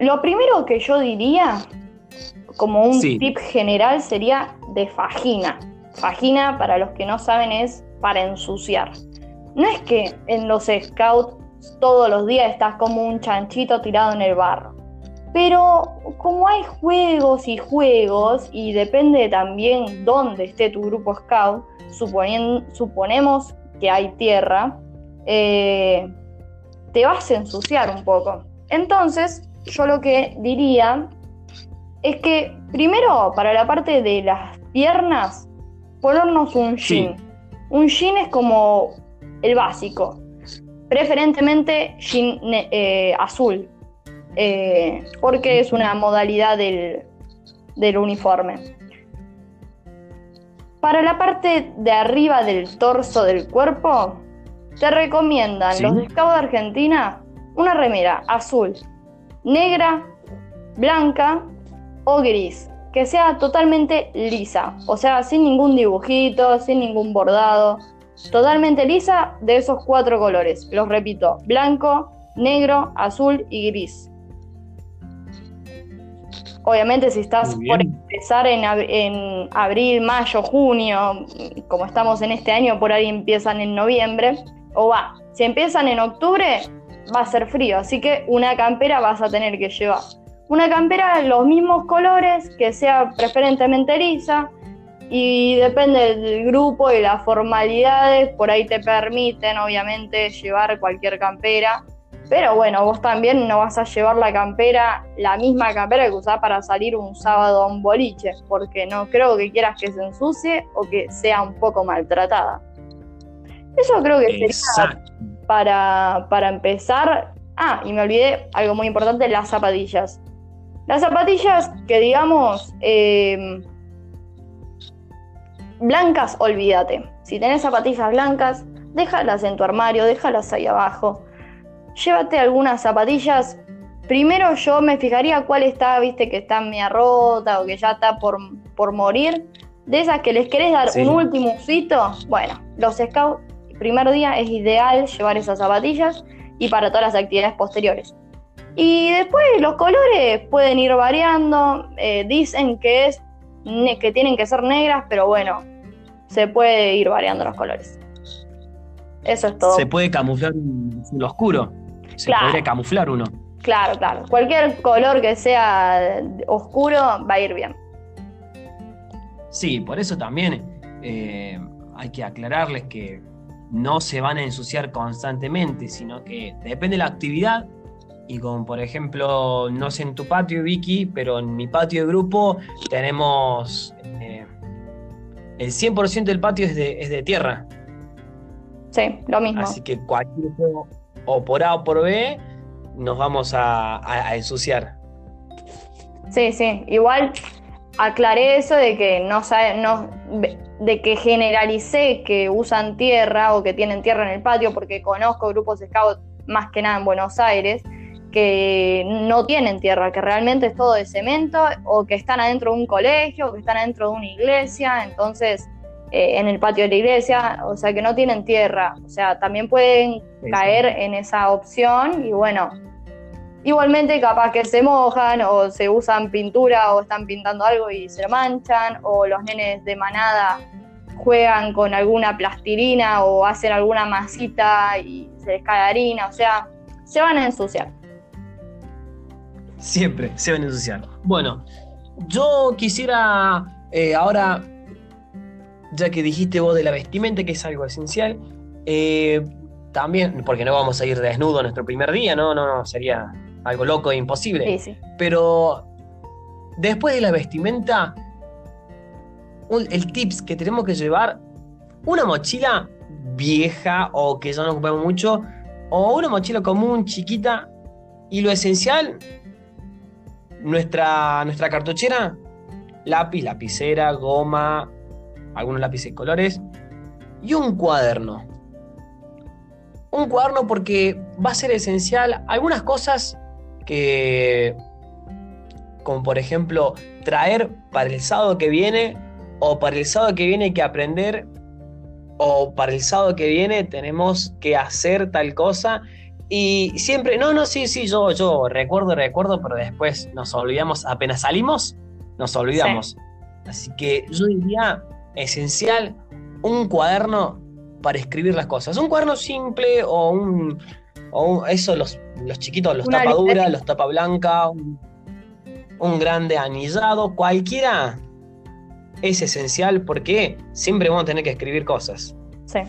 Lo 0.00 0.20
primero 0.20 0.64
que 0.66 0.78
yo 0.78 0.98
diría, 1.00 1.58
como 2.56 2.84
un 2.84 3.00
tip 3.00 3.38
general, 3.38 4.00
sería 4.00 4.54
de 4.74 4.86
fajina. 4.88 5.58
Fajina, 5.94 6.58
para 6.58 6.78
los 6.78 6.90
que 6.90 7.06
no 7.06 7.18
saben, 7.18 7.50
es 7.50 7.82
para 8.00 8.22
ensuciar. 8.22 8.92
No 9.54 9.66
es 9.66 9.80
que 9.80 10.14
en 10.26 10.48
los 10.48 10.64
scouts 10.64 11.36
todos 11.80 12.10
los 12.10 12.26
días 12.26 12.52
estás 12.52 12.74
como 12.76 13.06
un 13.06 13.20
chanchito 13.20 13.80
tirado 13.80 14.12
en 14.12 14.22
el 14.22 14.34
barro. 14.34 14.74
Pero 15.32 15.92
como 16.18 16.46
hay 16.46 16.62
juegos 16.80 17.48
y 17.48 17.56
juegos, 17.56 18.48
y 18.52 18.72
depende 18.72 19.28
también 19.28 20.04
dónde 20.04 20.44
esté 20.44 20.70
tu 20.70 20.82
grupo 20.82 21.14
scout, 21.14 21.64
suponemos 22.72 23.54
que 23.80 23.90
hay 23.90 24.08
tierra, 24.12 24.78
eh, 25.26 26.08
te 26.92 27.04
vas 27.04 27.30
a 27.30 27.34
ensuciar 27.34 27.94
un 27.94 28.04
poco. 28.04 28.44
Entonces, 28.68 29.48
yo 29.64 29.86
lo 29.86 30.00
que 30.00 30.36
diría 30.40 31.08
es 32.02 32.16
que 32.16 32.56
primero 32.72 33.32
para 33.34 33.52
la 33.52 33.66
parte 33.66 34.02
de 34.02 34.22
las 34.22 34.58
piernas, 34.72 35.48
ponernos 36.00 36.54
un 36.54 36.76
jean. 36.76 37.16
Un 37.70 37.88
jean 37.88 38.16
es 38.18 38.28
como 38.28 38.90
el 39.42 39.54
básico, 39.54 40.20
preferentemente 40.88 41.96
jean 41.98 42.38
eh, 42.52 43.14
azul, 43.18 43.68
eh, 44.36 45.04
porque 45.20 45.60
es 45.60 45.72
una 45.72 45.94
modalidad 45.94 46.56
del, 46.56 47.02
del 47.74 47.98
uniforme. 47.98 48.76
Para 50.80 51.02
la 51.02 51.18
parte 51.18 51.72
de 51.76 51.90
arriba 51.90 52.44
del 52.44 52.78
torso 52.78 53.24
del 53.24 53.48
cuerpo, 53.48 54.20
te 54.78 54.90
recomiendan 54.90 55.82
los 55.82 55.96
de 55.96 56.08
Scout 56.08 56.30
de 56.30 56.38
Argentina 56.38 57.22
una 57.56 57.74
remera 57.74 58.22
azul, 58.28 58.74
negra, 59.44 60.04
blanca 60.76 61.42
o 62.04 62.20
gris, 62.20 62.70
que 62.92 63.06
sea 63.06 63.38
totalmente 63.38 64.10
lisa, 64.14 64.76
o 64.86 64.96
sea, 64.96 65.22
sin 65.22 65.44
ningún 65.44 65.76
dibujito, 65.76 66.58
sin 66.60 66.80
ningún 66.80 67.12
bordado, 67.12 67.78
totalmente 68.30 68.84
lisa 68.84 69.34
de 69.40 69.56
esos 69.56 69.84
cuatro 69.84 70.18
colores. 70.18 70.68
Los 70.70 70.88
repito, 70.88 71.38
blanco, 71.44 72.10
negro, 72.36 72.92
azul 72.94 73.46
y 73.50 73.70
gris. 73.70 74.10
Obviamente 76.64 77.10
si 77.12 77.20
estás 77.20 77.54
por 77.68 77.80
empezar 77.80 78.46
en, 78.46 78.64
en, 78.64 79.48
abril, 79.52 80.00
mayo, 80.00 80.42
junio, 80.42 81.24
como 81.68 81.86
estamos 81.86 82.20
en 82.22 82.32
este 82.32 82.50
año, 82.50 82.80
por 82.80 82.92
ahí 82.92 83.06
empiezan 83.06 83.60
en 83.60 83.76
noviembre, 83.76 84.36
o 84.76 84.88
va, 84.88 85.14
si 85.32 85.44
empiezan 85.44 85.88
en 85.88 85.98
octubre, 85.98 86.60
va 87.14 87.20
a 87.20 87.26
ser 87.26 87.48
frío, 87.48 87.78
así 87.78 88.00
que 88.00 88.24
una 88.28 88.56
campera 88.56 89.00
vas 89.00 89.20
a 89.20 89.28
tener 89.28 89.58
que 89.58 89.68
llevar. 89.68 90.00
Una 90.48 90.68
campera 90.68 91.18
de 91.18 91.28
los 91.28 91.44
mismos 91.44 91.86
colores, 91.86 92.54
que 92.56 92.72
sea 92.72 93.10
preferentemente 93.16 93.98
lisa, 93.98 94.50
y 95.10 95.56
depende 95.56 96.16
del 96.16 96.46
grupo 96.46 96.90
y 96.90 97.00
las 97.00 97.24
formalidades, 97.24 98.30
por 98.36 98.50
ahí 98.50 98.66
te 98.66 98.80
permiten 98.80 99.58
obviamente 99.58 100.30
llevar 100.30 100.78
cualquier 100.78 101.18
campera 101.18 101.84
pero 102.28 102.56
bueno, 102.56 102.84
vos 102.84 103.00
también 103.00 103.46
no 103.46 103.58
vas 103.58 103.78
a 103.78 103.84
llevar 103.84 104.16
la 104.16 104.32
campera, 104.32 105.04
la 105.16 105.36
misma 105.36 105.72
campera 105.72 106.06
que 106.06 106.12
usás 106.12 106.40
para 106.40 106.60
salir 106.60 106.96
un 106.96 107.14
sábado 107.14 107.62
a 107.62 107.66
un 107.68 107.82
boliche, 107.82 108.32
porque 108.48 108.86
no 108.86 109.08
creo 109.08 109.36
que 109.36 109.52
quieras 109.52 109.80
que 109.80 109.92
se 109.92 110.02
ensucie 110.02 110.66
o 110.74 110.82
que 110.82 111.06
sea 111.10 111.42
un 111.42 111.54
poco 111.54 111.84
maltratada. 111.84 112.60
Eso 113.76 114.02
creo 114.02 114.20
que 114.20 114.32
sería 114.32 115.00
para, 115.46 116.26
para 116.30 116.48
empezar. 116.48 117.34
Ah, 117.56 117.82
y 117.84 117.92
me 117.92 118.02
olvidé 118.02 118.48
algo 118.54 118.74
muy 118.74 118.86
importante, 118.86 119.28
las 119.28 119.48
zapatillas. 119.48 120.20
Las 120.86 121.00
zapatillas 121.00 121.70
que 121.88 122.00
digamos 122.00 122.74
em, 122.80 123.62
blancas, 125.80 126.36
olvídate. 126.38 127.08
Si 127.22 127.40
tenés 127.40 127.62
zapatillas 127.62 128.10
blancas, 128.10 128.64
déjalas 128.94 129.42
en 129.42 129.56
tu 129.56 129.64
armario, 129.64 130.04
déjalas 130.04 130.52
ahí 130.52 130.66
abajo 130.66 131.22
llévate 131.96 132.38
algunas 132.38 132.82
zapatillas. 132.82 133.58
Primero 134.06 134.54
yo 134.54 134.80
me 134.80 134.98
fijaría 134.98 135.44
cuál 135.46 135.64
está, 135.64 135.98
viste, 135.98 136.28
que 136.28 136.38
está 136.38 136.60
media 136.60 136.88
rota 136.88 137.60
o 137.60 137.66
que 137.66 137.76
ya 137.76 137.92
está 137.92 138.18
por, 138.18 138.38
por 138.76 138.92
morir. 138.92 139.48
De 139.86 140.00
esas 140.00 140.20
que 140.20 140.32
les 140.32 140.48
querés 140.48 140.72
dar 140.72 140.88
un 140.96 141.08
último 141.08 141.54
usito, 141.54 142.12
bueno, 142.28 142.60
los 142.76 142.96
scouts, 142.96 143.40
primer 143.78 144.10
día 144.10 144.38
es 144.38 144.48
ideal 144.48 145.06
llevar 145.06 145.36
esas 145.36 145.58
zapatillas 145.58 146.24
y 146.58 146.68
para 146.68 146.90
todas 146.90 147.12
las 147.12 147.22
actividades 147.22 147.54
posteriores. 147.56 148.14
Y 148.74 149.10
después 149.10 149.44
los 149.60 149.74
colores 149.76 150.40
pueden 150.50 150.78
ir 150.78 150.94
variando, 150.94 151.88
eh, 151.96 152.24
dicen 152.28 152.78
que, 152.78 153.06
es, 153.06 153.22
que 154.00 154.12
tienen 154.12 154.36
que 154.36 154.46
ser 154.46 154.62
negras, 154.62 155.04
pero 155.08 155.26
bueno, 155.26 155.62
se 156.26 156.46
puede 156.48 156.96
ir 156.96 157.08
variando 157.08 157.44
los 157.44 157.56
colores. 157.56 157.98
Eso 159.24 159.48
es 159.48 159.58
todo. 159.58 159.74
Se 159.76 159.86
puede 159.86 160.10
camuflar 160.10 160.52
lo 161.12 161.26
oscuro 161.26 161.72
se 162.16 162.32
podría 162.32 162.62
camuflar 162.62 163.10
uno. 163.10 163.24
Claro, 163.62 163.98
claro. 163.98 164.24
Cualquier 164.28 164.80
color 164.82 165.20
que 165.20 165.36
sea 165.36 166.22
oscuro 166.46 166.98
va 166.98 167.34
a 167.34 167.40
ir 167.40 167.54
bien. 167.54 167.74
Sí, 169.50 169.80
por 169.80 169.98
eso 169.98 170.16
también 170.16 170.80
eh, 171.02 171.58
hay 171.96 172.10
que 172.10 172.24
aclararles 172.24 172.84
que 172.84 173.22
no 173.70 174.00
se 174.00 174.20
van 174.20 174.38
a 174.38 174.42
ensuciar 174.42 174.92
constantemente, 174.92 175.88
sino 175.88 176.22
que 176.24 176.54
depende 176.62 176.94
de 176.94 176.98
la 176.98 177.06
actividad. 177.06 177.66
Y 178.28 178.38
como 178.38 178.66
por 178.66 178.80
ejemplo, 178.80 179.70
no 179.70 179.90
sé 179.90 180.02
en 180.02 180.14
tu 180.14 180.26
patio, 180.26 180.62
Vicky, 180.62 181.06
pero 181.06 181.38
en 181.38 181.54
mi 181.54 181.68
patio 181.68 182.02
de 182.02 182.08
grupo 182.08 182.58
tenemos 182.90 183.94
eh, 184.04 184.46
el 185.58 185.70
100% 185.70 186.24
del 186.24 186.40
patio 186.40 186.66
es 186.66 186.74
de, 186.74 187.00
es 187.00 187.08
de 187.08 187.22
tierra. 187.22 187.66
Sí, 188.90 189.20
lo 189.28 189.40
mismo. 189.40 189.62
Así 189.62 189.80
que 189.80 189.98
cualquier 190.06 190.52
juego 190.56 190.88
o 191.26 191.44
por 191.44 191.62
A 191.62 191.74
o 191.74 191.84
por 191.84 192.02
B, 192.02 192.38
nos 192.96 193.18
vamos 193.18 193.52
a, 193.54 194.00
ensuciar. 194.34 194.96
Sí, 196.30 196.52
sí, 196.52 196.84
igual 196.86 197.32
aclaré 197.98 198.56
eso 198.56 198.74
de 198.74 198.96
que 198.96 199.20
no, 199.20 199.42
no 199.76 200.08
de 200.80 201.00
que 201.00 201.16
generalicé 201.16 202.22
que 202.24 202.50
usan 202.50 202.96
tierra 202.96 203.54
o 203.54 203.62
que 203.62 203.72
tienen 203.72 204.02
tierra 204.02 204.28
en 204.28 204.36
el 204.36 204.42
patio 204.42 204.74
porque 204.74 205.02
conozco 205.02 205.48
grupos 205.48 205.80
de 205.80 205.88
scout 205.88 206.18
más 206.46 206.70
que 206.70 206.82
nada 206.82 206.98
en 206.98 207.04
Buenos 207.04 207.38
Aires 207.38 207.82
que 208.30 209.04
no 209.06 209.46
tienen 209.46 209.80
tierra, 209.80 210.12
que 210.12 210.20
realmente 210.20 210.66
es 210.66 210.76
todo 210.76 210.92
de 210.92 211.06
cemento 211.06 211.64
o 211.84 212.04
que 212.04 212.14
están 212.14 212.38
adentro 212.38 212.72
de 212.72 212.80
un 212.80 212.86
colegio 212.86 213.46
o 213.48 213.52
que 213.54 213.60
están 213.60 213.78
adentro 213.78 214.10
de 214.10 214.16
una 214.16 214.26
iglesia, 214.26 215.04
entonces 215.04 215.66
eh, 216.12 216.38
en 216.38 216.46
el 216.46 216.58
patio 216.58 216.84
de 216.84 216.90
la 216.90 216.94
iglesia, 216.96 217.60
o 217.64 217.76
sea 217.76 217.94
que 217.94 218.02
no 218.02 218.14
tienen 218.14 218.44
tierra, 218.44 218.94
o 219.04 219.08
sea, 219.08 219.38
también 219.38 219.68
pueden 219.68 220.22
caer 220.52 220.84
en 220.84 221.14
esa 221.14 221.50
opción 221.50 222.26
y 222.26 222.32
bueno, 222.32 222.70
igualmente 223.66 224.20
capaz 224.20 224.52
que 224.52 224.64
se 224.64 224.80
mojan 224.80 225.42
o 225.42 225.68
se 225.72 225.88
usan 225.88 226.30
pintura 226.30 226.94
o 226.94 227.02
están 227.02 227.26
pintando 227.26 227.64
algo 227.64 227.90
y 227.90 228.08
se 228.08 228.28
manchan 228.28 229.00
o 229.02 229.26
los 229.26 229.42
nenes 229.42 229.84
de 229.84 229.96
manada 229.96 230.60
juegan 231.16 231.72
con 231.72 231.92
alguna 231.92 232.36
plastilina 232.36 233.24
o 233.24 233.44
hacen 233.44 233.72
alguna 233.72 234.04
masita 234.04 234.96
y 234.98 235.28
se 235.38 235.50
les 235.50 235.62
cae 235.64 235.80
harina, 235.80 236.28
o 236.28 236.32
sea, 236.32 236.68
se 237.04 237.20
van 237.20 237.38
a 237.38 237.46
ensuciar. 237.46 237.90
Siempre 239.78 240.30
se 240.36 240.52
van 240.52 240.62
a 240.62 240.66
ensuciar. 240.66 241.02
Bueno, 241.24 241.64
yo 242.28 242.72
quisiera 242.78 243.64
eh, 243.90 244.14
ahora 244.14 244.62
ya 245.90 246.08
que 246.10 246.22
dijiste 246.22 246.60
vos 246.60 246.76
de 246.76 246.84
la 246.84 246.92
vestimenta, 246.92 247.42
que 247.42 247.52
es 247.52 247.64
algo 247.64 247.84
esencial, 247.84 248.38
eh, 248.84 249.44
también, 249.90 250.44
porque 250.44 250.64
no 250.64 250.72
vamos 250.72 251.00
a 251.00 251.06
ir 251.06 251.18
desnudo 251.18 251.62
nuestro 251.62 251.84
primer 251.84 252.12
día, 252.12 252.36
¿no? 252.36 252.54
No, 252.54 252.66
no, 252.66 252.86
sería 252.86 253.32
algo 253.66 253.84
loco 253.84 254.12
e 254.12 254.16
imposible. 254.16 254.78
Sí, 254.78 254.92
sí. 254.92 254.98
Pero 255.18 255.86
después 256.78 257.14
de 257.14 257.20
la 257.20 257.32
vestimenta, 257.32 258.14
el 259.70 260.12
tips 260.12 260.42
que 260.42 260.56
tenemos 260.56 260.84
que 260.84 260.94
llevar, 260.94 261.40
una 262.04 262.24
mochila 262.24 262.88
vieja 263.34 264.10
o 264.12 264.38
que 264.38 264.52
ya 264.52 264.62
no 264.62 264.72
ocupamos 264.72 265.04
mucho, 265.04 265.42
o 265.90 266.16
una 266.16 266.28
mochila 266.28 266.62
común, 266.62 267.04
chiquita, 267.04 267.68
y 268.30 268.40
lo 268.40 268.50
esencial, 268.50 269.18
nuestra, 270.60 271.44
nuestra 271.44 271.68
cartuchera, 271.68 272.36
lápiz, 273.04 273.42
lapicera, 273.42 274.12
goma, 274.12 274.88
algunos 275.54 275.80
lápices 275.80 276.12
colores 276.12 276.60
y 277.42 277.54
un 277.54 277.76
cuaderno. 277.76 278.46
Un 280.12 280.28
cuaderno 280.28 280.66
porque 280.66 281.20
va 281.44 281.50
a 281.50 281.54
ser 281.54 281.72
esencial 281.72 282.44
algunas 282.46 282.82
cosas 282.82 283.36
que, 283.86 284.76
como 286.02 286.22
por 286.22 286.38
ejemplo, 286.38 286.94
traer 287.24 287.70
para 287.90 288.10
el 288.10 288.20
sábado 288.20 288.58
que 288.58 288.68
viene, 288.68 289.16
o 289.60 289.78
para 289.78 289.96
el 289.96 290.04
sábado 290.04 290.34
que 290.34 290.46
viene 290.46 290.66
hay 290.66 290.72
que 290.72 290.82
aprender, 290.82 291.46
o 292.38 292.74
para 292.74 292.92
el 292.92 293.00
sábado 293.00 293.34
que 293.34 293.48
viene 293.48 293.84
tenemos 293.84 294.54
que 294.60 294.76
hacer 294.76 295.30
tal 295.30 295.54
cosa. 295.54 296.02
Y 296.48 296.92
siempre, 296.96 297.38
no, 297.38 297.52
no, 297.52 297.66
sí, 297.66 297.88
sí, 297.88 298.06
yo, 298.06 298.30
yo 298.30 298.68
recuerdo, 298.68 299.14
recuerdo, 299.14 299.60
pero 299.62 299.76
después 299.76 300.28
nos 300.34 300.54
olvidamos, 300.54 301.06
apenas 301.06 301.40
salimos, 301.40 301.96
nos 302.38 302.54
olvidamos. 302.54 303.16
Así 303.66 303.90
que 303.96 304.26
yo 304.30 304.46
diría, 304.46 305.02
esencial 305.34 306.14
un 306.62 306.88
cuaderno 306.88 307.60
para 308.02 308.18
escribir 308.18 308.54
las 308.54 308.66
cosas. 308.66 308.96
Un 308.96 309.08
cuaderno 309.08 309.34
simple 309.34 310.04
o 310.04 310.30
un, 310.30 310.78
o 311.30 311.66
eso, 311.66 311.96
los, 311.96 312.18
los 312.42 312.58
chiquitos, 312.58 312.96
los 312.96 313.06
tapa 313.06 313.32
dura, 313.32 313.68
los 313.68 313.84
tapa 313.84 314.06
blanca, 314.06 314.68
un, 314.68 314.98
un 315.98 316.18
grande 316.18 316.56
anillado, 316.56 317.34
cualquiera 317.34 318.18
es 319.22 319.42
esencial 319.42 320.02
porque 320.02 320.56
siempre 320.72 321.08
vamos 321.08 321.22
a 321.22 321.26
tener 321.26 321.44
que 321.44 321.50
escribir 321.50 321.84
cosas. 321.84 322.36
Sí. 322.66 322.80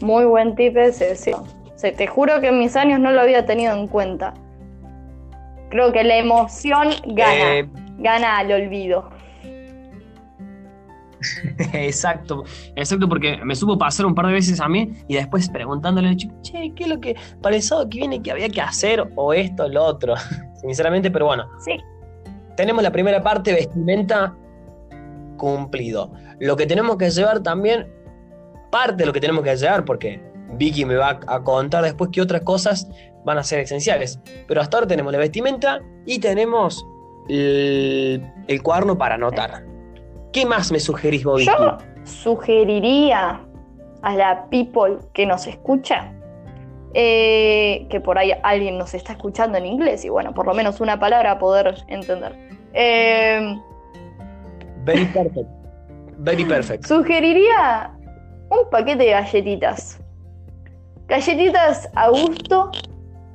Muy 0.00 0.24
buen 0.24 0.54
tip 0.54 0.76
ese, 0.76 1.16
sí. 1.16 1.32
te 1.76 2.06
juro 2.06 2.40
que 2.40 2.48
en 2.48 2.58
mis 2.58 2.76
años 2.76 3.00
no 3.00 3.10
lo 3.10 3.20
había 3.20 3.46
tenido 3.46 3.74
en 3.74 3.88
cuenta. 3.88 4.34
Creo 5.70 5.92
que 5.92 6.04
la 6.04 6.16
emoción 6.16 6.88
gana, 7.06 7.58
eh, 7.58 7.68
gana 7.98 8.38
al 8.38 8.52
olvido. 8.52 9.10
exacto, 11.72 12.44
exacto, 12.76 13.08
porque 13.08 13.38
me 13.44 13.54
supo 13.54 13.78
pasar 13.78 14.06
un 14.06 14.14
par 14.14 14.26
de 14.26 14.32
veces 14.32 14.60
a 14.60 14.68
mí 14.68 14.92
y 15.08 15.14
después 15.14 15.48
preguntándole, 15.48 16.16
che, 16.16 16.28
¿qué 16.74 16.84
es 16.84 16.88
lo 16.88 17.00
que 17.00 17.16
para 17.42 17.56
el 17.56 17.62
sábado 17.62 17.88
que 17.88 17.98
viene 17.98 18.22
que 18.22 18.30
había 18.30 18.48
que 18.48 18.60
hacer 18.60 19.08
o 19.16 19.32
esto 19.32 19.64
o 19.64 19.68
lo 19.68 19.84
otro? 19.84 20.14
Sinceramente, 20.60 21.10
pero 21.10 21.26
bueno. 21.26 21.48
Sí. 21.64 21.76
Tenemos 22.56 22.82
la 22.82 22.90
primera 22.90 23.22
parte, 23.22 23.52
vestimenta, 23.52 24.36
cumplido. 25.36 26.12
Lo 26.40 26.56
que 26.56 26.66
tenemos 26.66 26.96
que 26.96 27.08
llevar 27.10 27.42
también, 27.42 27.88
parte 28.70 28.96
de 28.96 29.06
lo 29.06 29.12
que 29.12 29.20
tenemos 29.20 29.44
que 29.44 29.56
llevar, 29.56 29.84
porque 29.84 30.20
Vicky 30.54 30.84
me 30.84 30.96
va 30.96 31.20
a 31.26 31.42
contar 31.42 31.84
después 31.84 32.10
qué 32.12 32.20
otras 32.20 32.42
cosas 32.42 32.88
van 33.24 33.38
a 33.38 33.44
ser 33.44 33.60
esenciales. 33.60 34.20
Pero 34.46 34.60
hasta 34.60 34.76
ahora 34.76 34.86
tenemos 34.88 35.12
la 35.12 35.18
vestimenta 35.18 35.80
y 36.06 36.18
tenemos 36.18 36.84
el, 37.28 38.60
cuaderno 38.62 38.96
para 38.96 39.16
anotar. 39.16 39.64
¿Qué 40.32 40.46
más 40.46 40.70
me 40.70 40.80
sugerís 40.80 41.24
Vicky? 41.24 41.46
Yo 41.46 41.78
sugeriría 42.04 43.40
a 44.02 44.14
la 44.14 44.46
people 44.50 44.98
que 45.12 45.26
nos 45.26 45.46
escucha 45.46 46.12
eh, 46.94 47.86
que 47.90 48.00
por 48.00 48.18
ahí 48.18 48.32
alguien 48.42 48.78
nos 48.78 48.94
está 48.94 49.12
escuchando 49.12 49.58
en 49.58 49.66
inglés 49.66 50.04
y 50.04 50.08
bueno, 50.08 50.32
por 50.32 50.46
lo 50.46 50.54
menos 50.54 50.80
una 50.80 50.98
palabra 50.98 51.38
poder 51.38 51.74
entender. 51.88 52.34
Eh, 52.72 53.56
Very 54.84 55.04
perfect. 55.06 55.48
Very 56.18 56.44
perfect. 56.44 56.86
Sugeriría 56.86 57.92
un 58.50 58.70
paquete 58.70 59.04
de 59.04 59.10
galletitas. 59.10 60.00
Galletitas 61.06 61.90
a 61.94 62.08
gusto, 62.08 62.70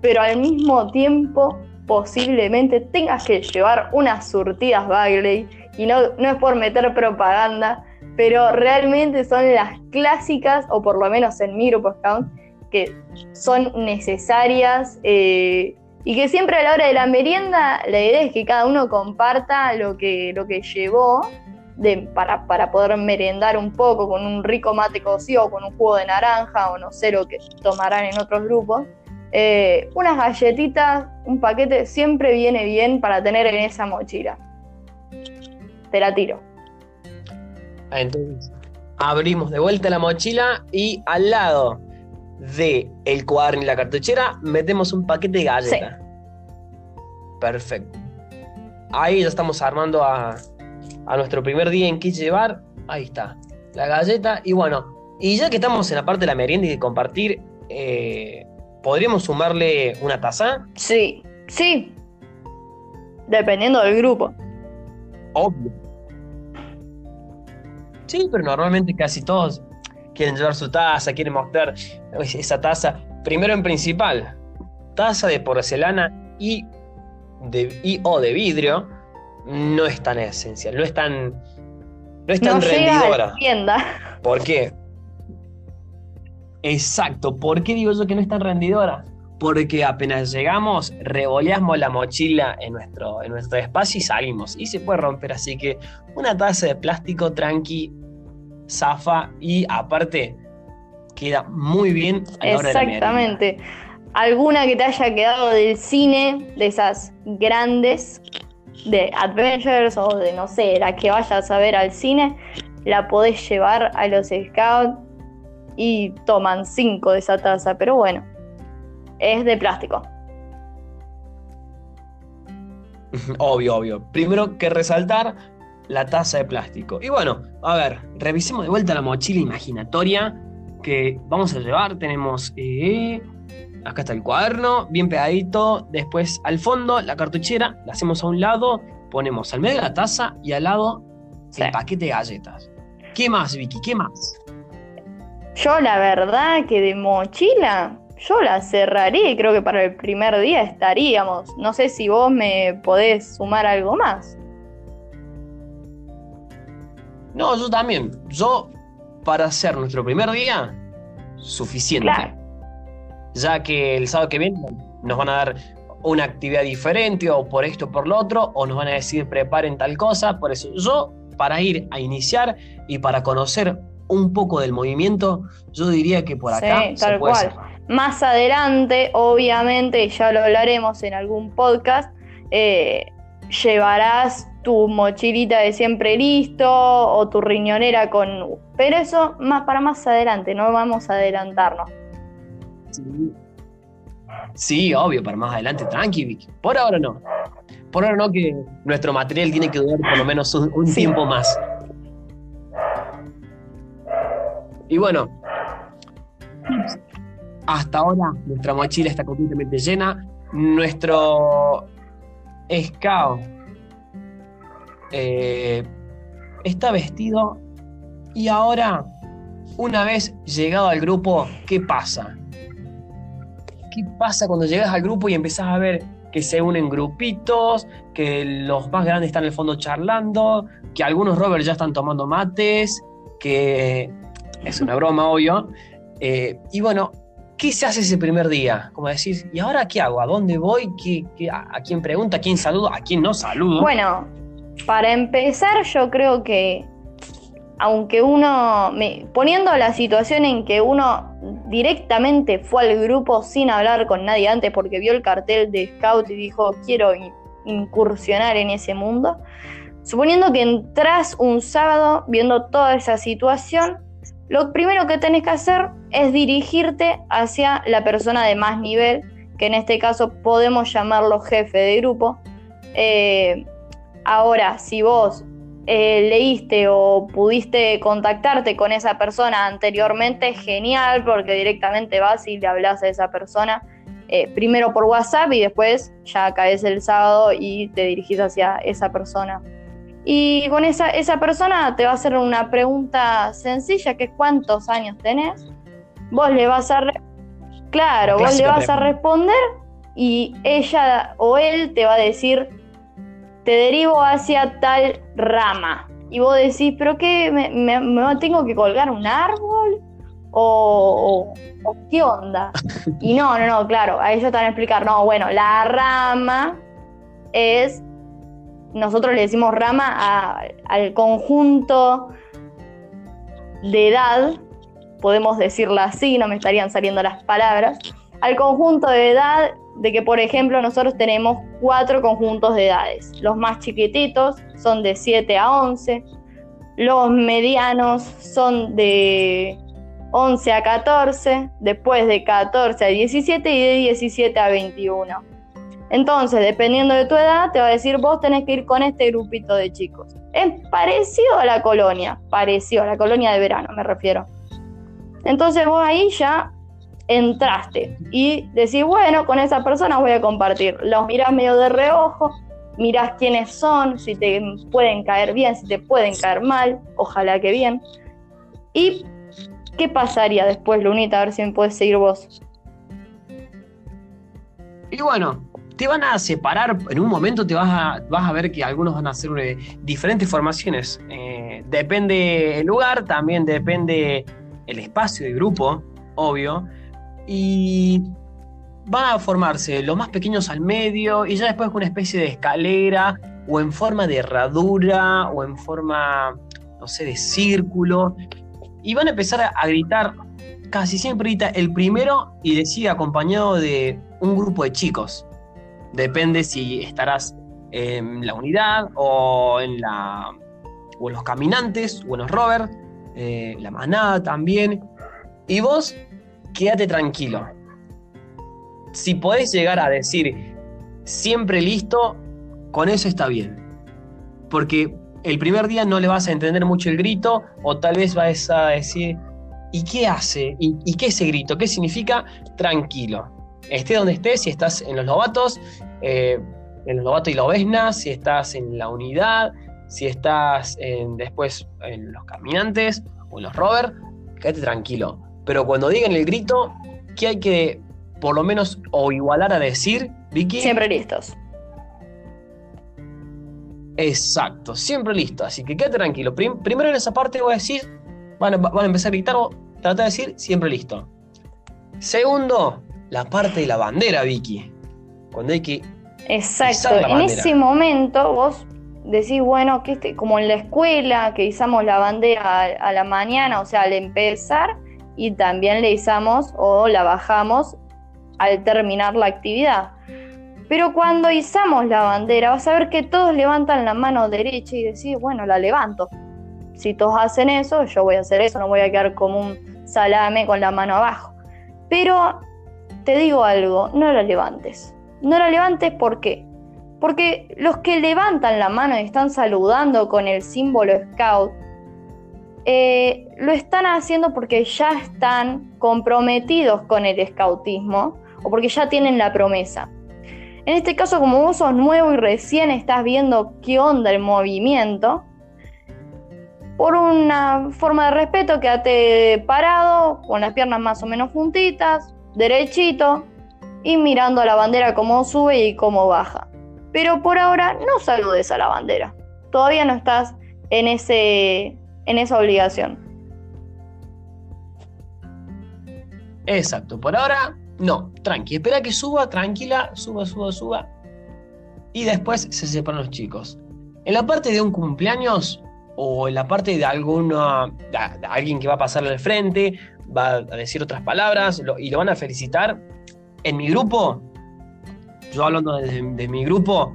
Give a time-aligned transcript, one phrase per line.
[0.01, 5.47] pero al mismo tiempo posiblemente tengas que llevar unas surtidas Bagley.
[5.77, 7.84] Y no, no es por meter propaganda,
[8.15, 12.27] pero realmente son las clásicas, o por lo menos en mi grupo Scout,
[12.72, 12.96] que
[13.34, 18.34] son necesarias eh, y que siempre a la hora de la merienda la idea es
[18.34, 21.22] que cada uno comparta lo que, lo que llevó
[22.13, 26.06] para, para, poder merendar un poco con un rico mate cocido, con un jugo de
[26.06, 28.84] naranja o no sé lo que tomarán en otros grupos.
[29.32, 34.38] Eh, unas galletitas, un paquete, siempre viene bien para tener en esa mochila.
[35.93, 36.41] Te la tiro.
[37.91, 38.51] Ah, entonces,
[38.97, 41.79] abrimos de vuelta la mochila y al lado
[42.57, 46.00] de el cuaderno y la cartuchera metemos un paquete de galletas.
[47.39, 48.00] Perfecto.
[48.91, 50.35] Ahí ya estamos armando a,
[51.05, 53.37] a nuestro primer día en qué llevar, ahí está,
[53.75, 54.41] la galleta.
[54.44, 57.39] Y bueno, y ya que estamos en la parte de la merienda y de compartir,
[57.70, 58.48] eh,
[58.81, 60.65] ¿podríamos sumarle una taza?
[60.74, 61.94] Sí, sí.
[63.27, 64.33] Dependiendo del grupo.
[65.33, 65.82] Obvio.
[68.07, 69.61] Sí, pero normalmente casi todos
[70.13, 71.74] quieren llevar su taza, quieren mostrar
[72.20, 73.00] esa taza.
[73.24, 74.37] Primero en principal,
[74.96, 76.66] taza de porcelana y,
[77.50, 78.87] de, y o de vidrio
[79.46, 83.33] no es tan esencial, no es tan, no es tan rendidora.
[84.22, 84.74] ¿Por qué?
[86.61, 89.03] Exacto, ¿por qué digo yo que no es tan rendidora?
[89.39, 94.55] Porque apenas llegamos, revoleamos la mochila en nuestro, en nuestro espacio y salimos.
[94.57, 95.77] Y se puede romper, así que
[96.15, 97.91] una taza de plástico tranqui,
[98.69, 100.35] zafa y aparte
[101.15, 103.57] queda muy bien Exactamente.
[104.13, 108.22] Alguna que te haya quedado del cine, de esas grandes,
[108.85, 112.35] de Adventures o de no sé, la que vayas a ver al cine,
[112.85, 114.98] la podés llevar a los scouts
[115.75, 118.24] y toman cinco de esa taza, pero bueno,
[119.24, 120.01] es de plástico.
[123.38, 124.03] Obvio, obvio.
[124.12, 125.36] Primero que resaltar
[125.88, 127.00] la taza de plástico.
[127.01, 130.36] Y bueno, a ver, revisemos de vuelta la mochila imaginatoria
[130.81, 131.98] que vamos a llevar.
[132.00, 133.22] Tenemos eh,
[133.86, 135.88] acá está el cuaderno, bien pegadito.
[135.92, 138.81] Después al fondo la cartuchera, la hacemos a un lado,
[139.12, 141.03] ponemos al medio la taza y al lado
[141.57, 142.70] el paquete de galletas.
[143.14, 143.79] ¿Qué más, Vicky?
[143.81, 144.40] ¿Qué más?
[145.55, 150.64] Yo la verdad que de mochila, yo la cerraré, creo que para el primer día
[150.64, 151.50] estaríamos.
[151.57, 154.38] No sé si vos me podés sumar algo más.
[157.33, 158.12] No, yo también.
[158.29, 158.70] Yo,
[159.24, 160.74] para hacer nuestro primer día,
[161.38, 162.12] suficiente
[163.33, 164.59] ya que el sábado que viene
[165.01, 165.55] nos van a dar
[166.03, 169.27] una actividad diferente o por esto o por lo otro, o nos van a decir
[169.27, 170.40] preparen tal cosa.
[170.40, 172.55] Por eso yo, para ir a iniciar
[172.88, 177.73] y para conocer un poco del movimiento, yo diría que por acá sí, tal cual.
[177.87, 182.15] Más adelante, obviamente, ya lo hablaremos en algún podcast,
[182.51, 183.05] eh,
[183.63, 188.57] llevarás tu mochilita de siempre listo o tu riñonera con...
[188.77, 191.91] Pero eso más para más adelante, no vamos a adelantarnos.
[194.55, 194.93] Sí.
[194.93, 196.48] obvio, para más adelante, tranqui, Vicky.
[196.61, 197.22] Por ahora no.
[197.91, 201.59] Por ahora no, que nuestro material tiene que durar por lo menos un, tiempo más.
[204.89, 205.29] Y bueno,
[207.65, 210.25] hasta ahora nuestra mochila está completamente llena.
[210.51, 211.87] Nuestro
[212.71, 213.41] scout
[215.11, 215.83] eh,
[216.63, 217.57] está vestido.
[218.35, 219.05] Y ahora,
[219.77, 222.35] una vez llegado al grupo, ¿qué pasa?
[223.93, 228.43] qué pasa cuando llegas al grupo y empezás a ver que se unen grupitos, que
[228.43, 233.03] los más grandes están en el fondo charlando, que algunos Robert ya están tomando mates,
[233.39, 234.09] que
[234.63, 235.69] es una broma, obvio.
[236.19, 237.11] Eh, y bueno,
[237.57, 238.92] ¿qué se hace ese primer día?
[238.94, 240.22] Como decir, ¿y ahora qué hago?
[240.22, 240.94] ¿A dónde voy?
[241.51, 242.37] a, quién pregunta?
[242.37, 242.94] ¿A quién saludo?
[242.94, 243.81] ¿A quién no saludo?
[243.81, 244.27] Bueno,
[244.85, 246.85] para empezar, yo creo que
[247.79, 248.94] aunque uno,
[249.33, 251.35] poniendo la situación en que uno
[251.68, 256.29] directamente fue al grupo sin hablar con nadie antes porque vio el cartel de Scout
[256.29, 257.11] y dijo quiero
[257.66, 259.37] incursionar en ese mundo,
[260.03, 263.98] suponiendo que entras un sábado viendo toda esa situación,
[264.50, 269.23] lo primero que tenés que hacer es dirigirte hacia la persona de más nivel,
[269.57, 272.37] que en este caso podemos llamarlo jefe de grupo.
[272.93, 273.65] Eh,
[274.23, 275.43] ahora, si vos
[275.85, 282.67] eh, leíste o pudiste contactarte con esa persona anteriormente, genial, porque directamente vas y le
[282.67, 283.83] hablas a esa persona,
[284.29, 289.11] eh, primero por WhatsApp y después ya caes el sábado y te dirigís hacia esa
[289.11, 289.61] persona.
[290.25, 294.87] Y con esa, esa persona te va a hacer una pregunta sencilla, que es cuántos
[294.87, 295.73] años tenés.
[296.33, 297.01] Vos le vas a...
[297.91, 299.55] claro, vos le vas a responder
[300.15, 302.69] y ella o él te va a decir
[303.63, 306.09] te derivo hacia tal rama.
[306.31, 307.51] Y vos decís, ¿pero qué?
[307.51, 310.01] ¿Me, tengo que colgar un árbol?
[310.51, 311.53] O,
[312.09, 312.72] qué onda?
[313.22, 316.79] Y no, no, no, claro, a ellos te van a explicar, no, bueno, la rama
[317.53, 318.01] es,
[318.93, 322.29] nosotros le decimos rama al conjunto
[323.83, 324.53] de edad,
[325.24, 327.98] podemos decirlo así, no me estarían saliendo las palabras,
[328.42, 333.31] al conjunto de edad de que, por ejemplo, nosotros tenemos cuatro conjuntos de edades.
[333.42, 336.25] Los más chiquititos son de 7 a 11,
[336.98, 339.77] los medianos son de
[340.31, 345.42] 11 a 14, después de 14 a 17 y de 17 a 21.
[346.09, 349.31] Entonces, dependiendo de tu edad, te va a decir vos tenés que ir con este
[349.31, 350.36] grupito de chicos.
[350.51, 354.46] Es parecido a la colonia, parecido a la colonia de verano, me refiero.
[355.46, 356.72] Entonces vos ahí ya
[357.27, 360.98] entraste y decís, bueno, con esa persona voy a compartir.
[361.03, 362.51] Los mirás medio de reojo,
[362.98, 367.72] mirás quiénes son, si te pueden caer bien, si te pueden caer mal, ojalá que
[367.72, 368.01] bien.
[368.94, 369.25] ¿Y
[369.98, 371.42] qué pasaría después, Lunita?
[371.42, 372.62] A ver si me puedes seguir vos.
[375.10, 375.64] Y bueno,
[375.96, 379.14] te van a separar, en un momento te vas a, vas a ver que algunos
[379.14, 381.20] van a hacer eh, diferentes formaciones.
[381.29, 384.46] Eh, depende el lugar, también depende
[384.87, 386.03] el espacio de grupo,
[386.35, 386.87] obvio
[387.48, 388.22] y
[389.05, 392.48] van a formarse los más pequeños al medio y ya después con una especie de
[392.48, 396.55] escalera o en forma de herradura o en forma,
[397.00, 398.35] no sé, de círculo.
[399.01, 400.33] Y van a empezar a, gritar,
[400.89, 405.46] casi siempre grita el primero y decide acompañado de un grupo de chicos.
[406.13, 407.55] Depende si estarás
[407.91, 410.51] en la unidad o en, la,
[411.19, 412.89] o en los caminantes o en los rovers,
[413.35, 415.03] eh, la manada también.
[415.67, 416.15] Y vos
[416.74, 417.67] quédate tranquilo.
[419.13, 420.75] Si podés llegar a decir
[421.24, 422.35] siempre listo,
[422.91, 423.77] con eso está bien.
[424.69, 428.33] Porque el primer día no le vas a entender mucho el grito o tal vez
[428.33, 429.37] vas a decir,
[429.91, 430.75] ¿y qué hace?
[430.79, 431.77] ¿Y, qué es ese grito?
[431.77, 432.46] ¿Qué significa?
[432.77, 433.50] Tranquilo.
[433.89, 435.79] Esté donde estés, si estás en los lobatos,
[436.22, 436.59] eh,
[437.05, 439.74] en los lobatos y lobesnas, si estás en la unidad,
[440.13, 440.97] si estás
[441.37, 444.13] después en los caminantes o en los rovers,
[444.61, 446.93] quédate tranquilo pero cuando digan el grito,
[447.35, 448.01] ¿qué hay que
[448.41, 450.81] por lo menos o igualar a decir, Vicky?
[450.81, 451.55] Siempre listos.
[454.17, 455.63] Exacto, siempre listo.
[455.65, 456.53] Así que quédate tranquilo.
[456.53, 458.01] primero en esa parte voy a decir,
[458.59, 459.55] van a, empezar a gritar,
[460.01, 461.27] trata de decir siempre listo.
[462.19, 464.91] Segundo, la parte de la bandera, Vicky.
[465.51, 466.01] Cuando hay que.
[466.47, 468.85] Exacto, en ese momento vos
[469.24, 473.79] decís, bueno, que este, como en la escuela, que izamos la bandera a la mañana,
[473.79, 474.98] o sea, al empezar,
[475.36, 477.98] y también le izamos o la bajamos
[478.59, 480.12] al terminar la actividad.
[480.90, 485.03] Pero cuando izamos la bandera, vas a ver que todos levantan la mano derecha y
[485.03, 486.29] decís, bueno, la levanto.
[486.96, 490.07] Si todos hacen eso, yo voy a hacer eso, no voy a quedar como un
[490.07, 491.53] salame con la mano abajo.
[492.09, 492.59] Pero
[493.24, 495.16] te digo algo, no la levantes.
[495.42, 496.66] No la levantes ¿por qué?
[497.24, 501.72] Porque los que levantan la mano y están saludando con el símbolo scout
[502.83, 509.38] eh, lo están haciendo porque ya están comprometidos con el escautismo o porque ya tienen
[509.38, 510.09] la promesa.
[510.86, 515.46] En este caso, como vos sos nuevo y recién estás viendo qué onda el movimiento,
[516.98, 523.46] por una forma de respeto, quédate parado, con las piernas más o menos juntitas, derechito,
[524.03, 526.68] y mirando a la bandera cómo sube y cómo baja.
[527.13, 529.33] Pero por ahora no saludes a la bandera.
[529.71, 530.53] Todavía no estás
[530.89, 533.17] en, ese, en esa obligación.
[536.65, 541.07] Exacto, por ahora no, tranqui, espera que suba, tranquila, suba, suba, suba.
[542.13, 543.77] Y después se separan los chicos.
[544.25, 545.81] En la parte de un cumpleaños
[546.15, 549.99] o en la parte de alguna de, alguien que va a pasar al frente,
[550.35, 552.99] va a decir otras palabras y lo van a felicitar.
[553.63, 554.41] En mi grupo,
[555.53, 557.13] yo hablando de, mi grupo,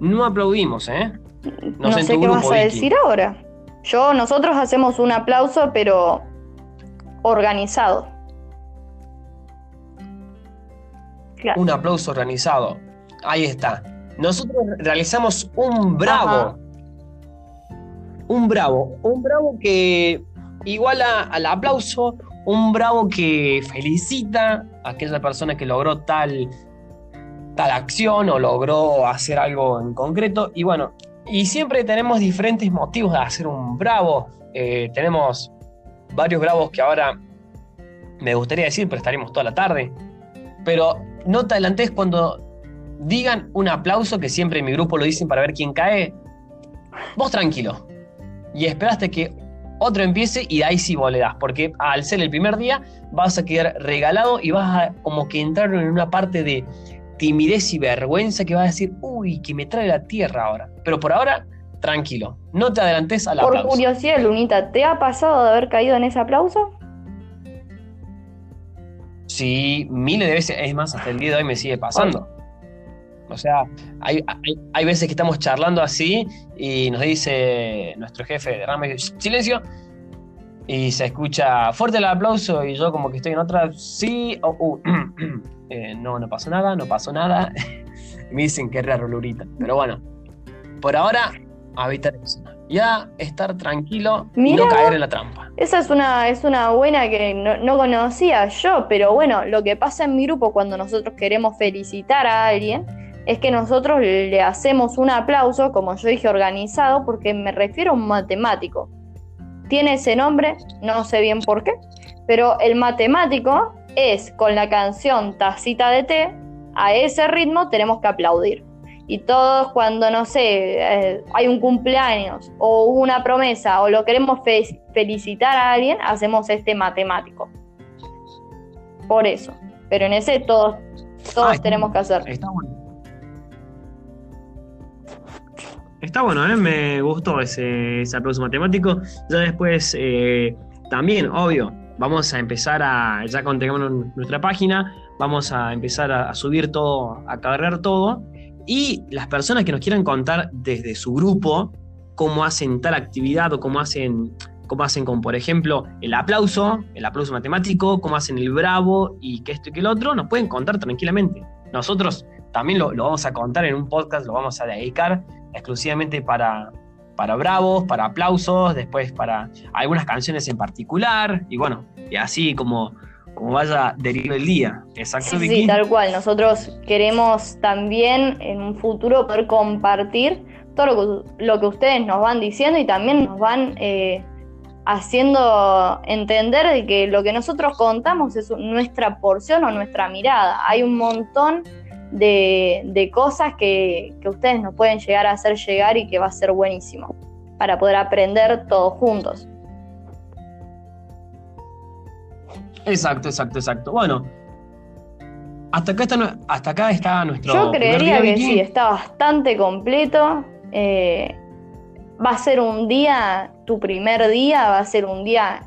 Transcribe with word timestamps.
no 0.00 0.24
aplaudimos, 0.24 0.88
¿eh? 0.88 1.12
No, 1.78 1.92
sé, 1.92 2.18
qué 2.18 2.26
vas 2.26 2.50
a 2.50 2.54
decir 2.54 2.92
ahora. 3.04 3.36
Yo, 3.84 4.12
nosotros 4.12 4.56
hacemos 4.56 4.98
un 4.98 5.12
aplauso, 5.12 5.70
pero 5.72 6.22
organizado. 7.22 8.08
Un 11.56 11.70
aplauso 11.70 12.10
organizado. 12.10 12.76
Ahí 13.24 13.44
está. 13.44 13.82
Nosotros 14.18 14.56
realizamos 14.78 15.50
un 15.54 15.96
bravo. 15.96 16.58
Un 18.26 18.48
bravo. 18.48 18.96
Un 19.02 19.22
bravo 19.22 19.56
que 19.60 20.22
iguala 20.64 21.22
al 21.30 21.46
aplauso. 21.46 22.16
Un 22.44 22.72
bravo 22.72 23.08
que 23.08 23.60
felicita 23.70 24.66
a 24.84 24.90
aquella 24.90 25.20
persona 25.20 25.56
que 25.56 25.66
logró 25.66 25.98
tal, 26.00 26.48
tal 27.58 27.72
acción 27.72 28.30
o 28.30 28.38
logró 28.38 29.04
hacer 29.08 29.36
algo 29.36 29.80
en 29.80 29.92
concreto. 29.92 30.52
Y 30.54 30.62
bueno, 30.62 30.92
y 31.26 31.44
siempre 31.44 31.82
tenemos 31.82 32.20
diferentes 32.20 32.70
motivos 32.70 33.10
de 33.14 33.18
hacer 33.18 33.48
un 33.48 33.76
bravo. 33.76 34.28
Eh, 34.54 34.88
tenemos 34.94 35.50
varios 36.14 36.40
bravos 36.40 36.70
que 36.70 36.80
ahora 36.80 37.18
me 38.20 38.32
gustaría 38.36 38.66
decir, 38.66 38.88
pero 38.88 38.98
estaremos 38.98 39.32
toda 39.32 39.42
la 39.42 39.54
tarde. 39.56 39.92
Pero 40.64 41.04
no 41.26 41.48
te 41.48 41.54
adelantes 41.54 41.90
cuando 41.90 42.40
digan 43.00 43.50
un 43.54 43.66
aplauso, 43.68 44.20
que 44.20 44.28
siempre 44.28 44.60
en 44.60 44.64
mi 44.64 44.72
grupo 44.74 44.96
lo 44.96 45.04
dicen 45.04 45.26
para 45.26 45.40
ver 45.40 45.52
quién 45.52 45.72
cae. 45.72 46.14
Vos 47.16 47.32
tranquilo. 47.32 47.88
Y 48.54 48.66
esperaste 48.66 49.10
que 49.10 49.32
otro 49.80 50.04
empiece 50.04 50.46
y 50.48 50.62
ahí 50.62 50.78
sí 50.78 50.94
vos 50.94 51.10
le 51.10 51.18
das. 51.18 51.34
Porque 51.40 51.72
al 51.80 52.04
ser 52.04 52.20
el 52.20 52.30
primer 52.30 52.56
día 52.56 52.82
vas 53.10 53.36
a 53.36 53.44
quedar 53.44 53.74
regalado 53.80 54.38
y 54.40 54.52
vas 54.52 54.76
a 54.76 54.94
como 55.02 55.26
que 55.26 55.40
entrar 55.40 55.74
en 55.74 55.90
una 55.90 56.08
parte 56.08 56.44
de 56.44 56.64
timidez 57.18 57.72
y 57.74 57.78
vergüenza 57.78 58.44
que 58.44 58.54
vas 58.54 58.62
a 58.62 58.66
decir, 58.66 58.92
uy, 59.00 59.40
que 59.40 59.54
me 59.54 59.66
trae 59.66 59.88
la 59.88 60.06
tierra 60.06 60.46
ahora. 60.46 60.68
Pero 60.84 60.98
por 60.98 61.12
ahora, 61.12 61.46
tranquilo. 61.80 62.38
No 62.52 62.72
te 62.72 62.80
adelantes 62.80 63.26
al 63.26 63.40
aplauso. 63.40 63.62
Por 63.62 63.70
curiosidad, 63.72 64.20
Lunita, 64.20 64.72
¿te 64.72 64.84
ha 64.84 64.98
pasado 64.98 65.44
de 65.44 65.50
haber 65.50 65.68
caído 65.68 65.96
en 65.96 66.04
ese 66.04 66.18
aplauso? 66.18 66.70
Sí, 69.26 69.86
miles 69.90 70.28
de 70.28 70.34
veces, 70.34 70.56
es 70.58 70.74
más, 70.74 70.94
hasta 70.94 71.10
el 71.10 71.18
día 71.18 71.30
de 71.30 71.36
hoy 71.36 71.44
me 71.44 71.54
sigue 71.54 71.76
pasando. 71.76 72.26
O 73.28 73.36
sea, 73.36 73.64
hay, 74.00 74.24
hay, 74.72 74.84
veces 74.86 75.06
que 75.06 75.12
estamos 75.12 75.38
charlando 75.38 75.82
así 75.82 76.26
y 76.56 76.90
nos 76.90 77.02
dice 77.02 77.94
nuestro 77.98 78.24
jefe 78.24 78.56
de 78.56 78.66
rama, 78.66 78.86
silencio, 79.18 79.60
y 80.66 80.90
se 80.92 81.06
escucha 81.06 81.72
fuerte 81.74 81.98
el 81.98 82.04
aplauso 82.04 82.64
y 82.64 82.74
yo 82.74 82.90
como 82.90 83.10
que 83.10 83.18
estoy 83.18 83.32
en 83.32 83.38
otra, 83.38 83.70
sí, 83.72 84.38
o 84.42 84.56
uh, 84.58 84.80
eh, 85.70 85.94
no, 85.94 86.18
no 86.18 86.28
pasó 86.28 86.50
nada, 86.50 86.76
no 86.76 86.86
pasó 86.86 87.12
nada. 87.12 87.52
me 88.32 88.42
dicen 88.42 88.70
que 88.70 88.78
es 88.78 88.86
raro, 88.86 89.08
Lurita. 89.08 89.44
Pero 89.58 89.76
bueno, 89.76 90.00
por 90.80 90.96
ahora, 90.96 91.32
habitar 91.76 92.14
zona 92.24 92.58
ya 92.68 93.08
estar 93.18 93.56
tranquilo 93.56 94.28
y 94.36 94.54
no 94.54 94.68
caer 94.68 94.94
en 94.94 95.00
la 95.00 95.08
trampa. 95.08 95.50
Esa 95.56 95.78
es 95.78 95.90
una, 95.90 96.28
es 96.28 96.44
una 96.44 96.70
buena 96.70 97.08
que 97.08 97.34
no, 97.34 97.76
conocía 97.76 98.46
yo, 98.48 98.86
pero 98.88 99.14
bueno, 99.14 99.44
lo 99.44 99.62
que 99.62 99.76
pasa 99.76 100.04
en 100.04 100.16
mi 100.16 100.26
grupo 100.26 100.52
cuando 100.52 100.76
nosotros 100.76 101.14
queremos 101.16 101.56
felicitar 101.58 102.26
a 102.26 102.46
alguien 102.46 102.86
es 103.26 103.38
que 103.38 103.50
nosotros 103.50 104.00
le 104.00 104.40
hacemos 104.40 104.96
un 104.96 105.10
aplauso, 105.10 105.72
como 105.72 105.94
yo 105.96 106.08
dije, 106.08 106.28
organizado, 106.28 107.04
porque 107.04 107.34
me 107.34 107.52
refiero 107.52 107.90
a 107.90 107.94
un 107.94 108.06
matemático. 108.06 108.88
Tiene 109.68 109.94
ese 109.94 110.16
nombre, 110.16 110.56
no 110.80 111.04
sé 111.04 111.20
bien 111.20 111.40
por 111.40 111.62
qué, 111.62 111.72
pero 112.26 112.58
el 112.60 112.74
matemático 112.74 113.74
es 113.98 114.32
con 114.32 114.54
la 114.54 114.68
canción 114.68 115.36
Tacita 115.36 115.90
de 115.90 116.04
té, 116.04 116.34
a 116.74 116.94
ese 116.94 117.26
ritmo 117.28 117.68
tenemos 117.68 118.00
que 118.00 118.08
aplaudir 118.08 118.64
y 119.08 119.18
todos 119.20 119.72
cuando, 119.72 120.10
no 120.10 120.26
sé, 120.26 120.76
eh, 120.78 121.24
hay 121.32 121.48
un 121.48 121.60
cumpleaños 121.60 122.52
o 122.58 122.84
una 122.84 123.24
promesa 123.24 123.80
o 123.80 123.88
lo 123.88 124.04
queremos 124.04 124.40
felicitar 124.92 125.56
a 125.56 125.72
alguien, 125.72 125.96
hacemos 126.02 126.50
este 126.50 126.74
matemático. 126.74 127.48
Por 129.08 129.26
eso. 129.26 129.54
Pero 129.88 130.04
en 130.04 130.12
ese 130.12 130.40
todos, 130.40 130.76
todos 131.34 131.60
tenemos 131.62 131.90
que 131.90 131.98
hacer. 131.98 132.22
Está 132.26 132.50
bueno. 132.50 132.70
Está 136.02 136.22
bueno, 136.22 136.46
¿eh? 136.46 136.54
me 136.54 137.00
gustó 137.00 137.40
ese, 137.40 138.02
ese 138.02 138.14
aplauso 138.14 138.42
matemático. 138.42 139.00
Ya 139.30 139.38
después, 139.38 139.96
eh, 139.98 140.54
también, 140.90 141.30
obvio, 141.30 141.72
vamos 141.98 142.32
a 142.32 142.38
empezar 142.38 142.82
a, 142.82 143.24
ya 143.26 143.42
cuando 143.42 143.66
nuestra 144.16 144.40
página, 144.40 144.94
vamos 145.18 145.52
a 145.52 145.72
empezar 145.72 146.10
a, 146.12 146.30
a 146.30 146.34
subir 146.34 146.70
todo, 146.70 147.22
a 147.26 147.40
cargar 147.40 147.78
todo 147.78 148.22
y 148.66 149.02
las 149.10 149.26
personas 149.28 149.64
que 149.64 149.72
nos 149.72 149.80
quieran 149.80 150.04
contar 150.04 150.50
desde 150.52 150.94
su 150.94 151.14
grupo 151.14 151.72
cómo 152.18 152.44
hacen 152.44 152.80
tal 152.80 152.94
actividad 152.94 153.52
o 153.52 153.60
cómo 153.60 153.80
hacen, 153.80 154.36
cómo 154.66 154.82
hacen 154.82 155.04
con, 155.04 155.20
por 155.20 155.36
ejemplo, 155.36 155.84
el 156.00 156.12
aplauso, 156.12 156.84
el 156.94 157.04
aplauso 157.04 157.32
matemático, 157.32 158.00
cómo 158.00 158.16
hacen 158.16 158.36
el 158.38 158.52
bravo 158.52 159.16
y 159.20 159.42
que 159.44 159.52
esto 159.52 159.70
y 159.70 159.72
que 159.72 159.80
el 159.80 159.86
otro, 159.86 160.14
nos 160.14 160.28
pueden 160.28 160.48
contar 160.48 160.78
tranquilamente. 160.78 161.42
Nosotros 161.72 162.26
también 162.52 162.80
lo, 162.80 162.88
vamos 162.88 163.24
a 163.24 163.32
contar 163.32 163.64
en 163.64 163.76
un 163.76 163.88
podcast, 163.88 164.26
lo 164.26 164.32
vamos 164.32 164.60
a 164.60 164.66
dedicar 164.66 165.24
exclusivamente 165.54 166.20
para, 166.20 166.72
para 167.18 167.34
bravos, 167.34 167.82
para 167.82 168.04
aplausos, 168.04 168.76
después 168.76 169.10
para 169.10 169.50
algunas 169.72 170.04
canciones 170.04 170.46
en 170.46 170.56
particular, 170.56 171.42
y 171.48 171.56
bueno, 171.56 171.84
y 172.08 172.14
así 172.14 172.54
como 172.54 172.92
como 173.34 173.52
vaya 173.52 173.94
deriva 173.98 174.36
el 174.36 174.46
día. 174.46 174.84
Exacto, 174.94 175.38
sí, 175.38 175.48
sí, 175.48 175.66
tal 175.66 175.88
cual. 175.88 176.12
Nosotros 176.12 176.78
queremos 176.86 177.58
también 177.60 178.36
en 178.40 178.60
un 178.60 178.76
futuro 178.76 179.26
poder 179.26 179.48
compartir 179.48 180.44
todo 180.76 181.24
lo 181.38 181.60
que, 181.60 181.66
ustedes 181.66 182.06
nos 182.06 182.20
van 182.20 182.38
diciendo 182.40 182.78
y 182.78 182.86
también 182.86 183.24
nos 183.24 183.38
van 183.38 183.74
eh, 183.78 184.24
haciendo 184.86 186.00
entender 186.04 186.66
de 186.68 186.86
que 186.86 187.08
lo 187.08 187.24
que 187.24 187.32
nosotros 187.32 187.76
contamos 187.76 188.36
es 188.36 188.50
nuestra 188.50 189.18
porción 189.18 189.64
o 189.64 189.72
nuestra 189.72 190.08
mirada. 190.08 190.60
Hay 190.68 190.84
un 190.84 190.96
montón 190.96 191.64
de, 192.10 193.10
cosas 193.12 193.54
que, 193.56 194.14
que 194.20 194.28
ustedes 194.28 194.60
nos 194.60 194.74
pueden 194.74 194.98
llegar 194.98 195.26
a 195.26 195.32
hacer 195.32 195.56
llegar 195.56 195.96
y 195.96 196.06
que 196.06 196.18
va 196.18 196.26
a 196.26 196.32
ser 196.32 196.52
buenísimo 196.52 197.14
para 197.58 197.78
poder 197.78 197.96
aprender 197.96 198.66
todos 198.68 198.94
juntos. 198.94 199.48
Exacto, 202.86 203.28
exacto, 203.28 203.58
exacto. 203.58 203.92
Bueno, 203.92 204.24
hasta 205.72 205.92
acá 205.92 206.02
está, 206.04 206.38
hasta 206.48 206.70
acá 206.70 206.90
está 206.90 207.24
nuestro. 207.24 207.52
Yo 207.52 207.70
creería 207.72 208.22
que 208.22 208.36
sí, 208.36 208.60
está 208.60 208.90
bastante 208.90 209.56
completo. 209.56 210.44
Eh, 210.72 211.36
va 212.24 212.30
a 212.30 212.38
ser 212.38 212.60
un 212.60 212.88
día, 212.88 213.52
tu 213.66 213.78
primer 213.78 214.28
día 214.28 214.70
va 214.70 214.78
a 214.78 214.84
ser 214.84 215.04
un 215.04 215.24
día 215.24 215.62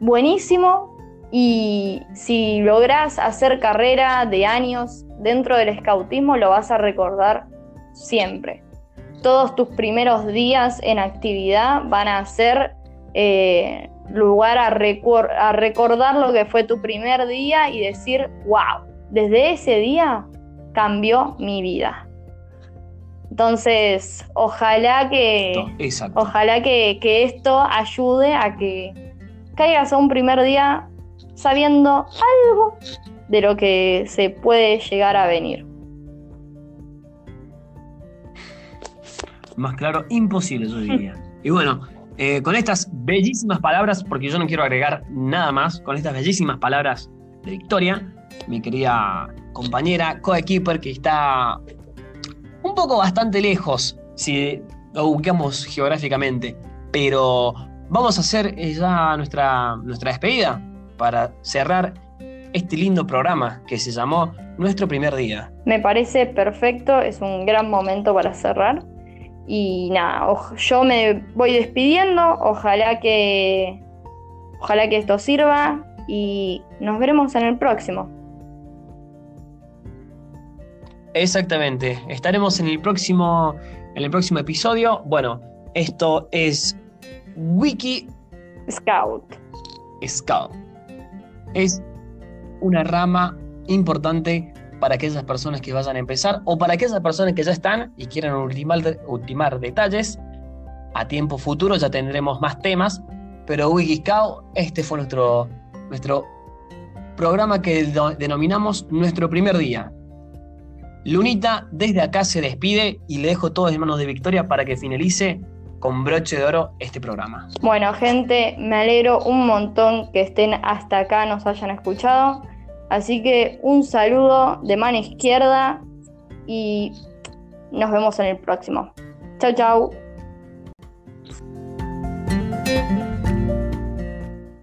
buenísimo. 0.00 0.96
Y 1.30 2.02
si 2.14 2.60
logras 2.60 3.18
hacer 3.18 3.58
carrera 3.58 4.26
de 4.26 4.44
años 4.44 5.06
dentro 5.22 5.56
del 5.56 5.68
escautismo, 5.68 6.36
lo 6.36 6.50
vas 6.50 6.70
a 6.70 6.78
recordar 6.78 7.46
siempre. 7.92 8.62
Todos 9.22 9.54
tus 9.54 9.68
primeros 9.68 10.26
días 10.26 10.80
en 10.82 10.98
actividad 10.98 11.82
van 11.84 12.08
a 12.08 12.24
ser 12.24 12.74
eh, 13.14 13.88
lugar 14.10 14.58
a, 14.58 14.66
a 14.66 15.52
recordar 15.52 16.16
lo 16.16 16.32
que 16.32 16.44
fue 16.44 16.64
tu 16.64 16.80
primer 16.80 17.26
día 17.26 17.70
y 17.70 17.80
decir, 17.80 18.28
wow, 18.46 18.86
desde 19.10 19.52
ese 19.52 19.76
día 19.76 20.26
cambió 20.72 21.36
mi 21.38 21.62
vida. 21.62 22.08
Entonces, 23.30 24.26
ojalá 24.34 25.08
que, 25.08 25.54
ojalá 26.14 26.62
que, 26.62 26.98
esto 27.24 27.60
ayude 27.60 28.34
a 28.34 28.56
que 28.58 28.92
caigas 29.54 29.90
a 29.92 29.96
un 29.96 30.08
primer 30.08 30.42
día 30.42 30.86
sabiendo 31.34 32.04
algo 32.50 32.76
de 33.32 33.40
lo 33.40 33.56
que 33.56 34.04
se 34.08 34.28
puede 34.28 34.78
llegar 34.78 35.16
a 35.16 35.26
venir. 35.26 35.64
Más 39.56 39.74
claro, 39.76 40.04
imposible, 40.10 40.68
yo 40.68 40.78
diría. 40.80 41.14
y 41.42 41.48
bueno, 41.48 41.80
eh, 42.18 42.42
con 42.42 42.54
estas 42.54 42.90
bellísimas 42.92 43.58
palabras, 43.60 44.04
porque 44.04 44.28
yo 44.28 44.38
no 44.38 44.46
quiero 44.46 44.62
agregar 44.62 45.04
nada 45.08 45.50
más, 45.50 45.80
con 45.80 45.96
estas 45.96 46.12
bellísimas 46.12 46.58
palabras 46.58 47.10
de 47.42 47.52
Victoria, 47.52 48.14
mi 48.48 48.60
querida 48.60 49.28
compañera, 49.54 50.20
coequiper 50.20 50.78
que 50.78 50.90
está 50.90 51.58
un 52.62 52.74
poco 52.74 52.98
bastante 52.98 53.40
lejos 53.40 53.98
si 54.14 54.60
lo 54.92 55.06
buscamos 55.06 55.64
geográficamente, 55.64 56.54
pero 56.92 57.54
vamos 57.88 58.18
a 58.18 58.20
hacer 58.20 58.54
ya 58.56 59.16
nuestra, 59.16 59.76
nuestra 59.76 60.10
despedida 60.10 60.62
para 60.98 61.32
cerrar 61.40 61.94
este 62.52 62.76
lindo 62.76 63.06
programa 63.06 63.62
que 63.66 63.78
se 63.78 63.90
llamó 63.90 64.32
Nuestro 64.58 64.86
primer 64.86 65.14
día. 65.14 65.50
Me 65.64 65.80
parece 65.80 66.26
perfecto, 66.26 67.00
es 67.00 67.20
un 67.20 67.46
gran 67.46 67.70
momento 67.70 68.14
para 68.14 68.34
cerrar. 68.34 68.82
Y 69.46 69.90
nada, 69.90 70.28
yo 70.56 70.84
me 70.84 71.24
voy 71.34 71.52
despidiendo, 71.52 72.38
ojalá 72.40 73.00
que 73.00 73.82
ojalá 74.60 74.88
que 74.88 74.98
esto 74.98 75.18
sirva 75.18 75.84
y 76.06 76.62
nos 76.80 76.98
veremos 76.98 77.34
en 77.34 77.44
el 77.44 77.58
próximo. 77.58 78.08
Exactamente, 81.14 81.98
estaremos 82.08 82.60
en 82.60 82.68
el 82.68 82.80
próximo 82.80 83.56
en 83.94 84.04
el 84.04 84.10
próximo 84.10 84.38
episodio. 84.38 85.02
Bueno, 85.04 85.40
esto 85.74 86.28
es 86.30 86.76
Wiki 87.36 88.08
Scout. 88.70 89.24
Scout. 90.06 90.52
Es 91.54 91.82
una 92.62 92.84
rama 92.84 93.36
importante 93.66 94.52
para 94.80 94.96
aquellas 94.96 95.22
personas 95.24 95.60
que 95.60 95.72
vayan 95.72 95.96
a 95.96 95.98
empezar 95.98 96.40
o 96.44 96.58
para 96.58 96.74
aquellas 96.74 97.00
personas 97.00 97.34
que 97.34 97.42
ya 97.42 97.52
están 97.52 97.92
y 97.96 98.06
quieran 98.06 98.34
ultimar, 98.34 99.60
detalles. 99.60 100.18
A 100.94 101.06
tiempo 101.06 101.38
futuro 101.38 101.76
ya 101.76 101.90
tendremos 101.90 102.40
más 102.40 102.58
temas, 102.60 103.00
pero 103.46 103.70
WikiScout, 103.70 104.44
este 104.54 104.82
fue 104.82 104.98
nuestro, 104.98 105.48
nuestro 105.88 106.26
programa 107.16 107.62
que 107.62 107.84
denominamos 108.18 108.86
nuestro 108.90 109.30
primer 109.30 109.56
día. 109.56 109.92
Lunita 111.04 111.66
desde 111.70 112.00
acá 112.00 112.24
se 112.24 112.40
despide 112.40 113.00
y 113.08 113.18
le 113.18 113.28
dejo 113.28 113.52
todo 113.52 113.68
en 113.68 113.78
manos 113.78 113.98
de 113.98 114.06
Victoria 114.06 114.48
para 114.48 114.64
que 114.64 114.76
finalice 114.76 115.40
con 115.78 116.04
broche 116.04 116.36
de 116.36 116.44
oro 116.44 116.72
este 116.78 117.00
programa. 117.00 117.48
Bueno, 117.60 117.92
gente, 117.94 118.54
me 118.58 118.76
alegro 118.76 119.20
un 119.24 119.46
montón 119.46 120.10
que 120.12 120.22
estén 120.22 120.54
hasta 120.62 121.00
acá, 121.00 121.26
nos 121.26 121.44
hayan 121.46 121.70
escuchado. 121.70 122.42
Así 122.92 123.22
que 123.22 123.58
un 123.62 123.84
saludo 123.84 124.60
de 124.64 124.76
mano 124.76 124.98
izquierda 124.98 125.82
y 126.46 126.92
nos 127.70 127.90
vemos 127.90 128.18
en 128.18 128.26
el 128.26 128.36
próximo. 128.36 128.92
Chao, 129.38 129.54
chao. 129.54 129.90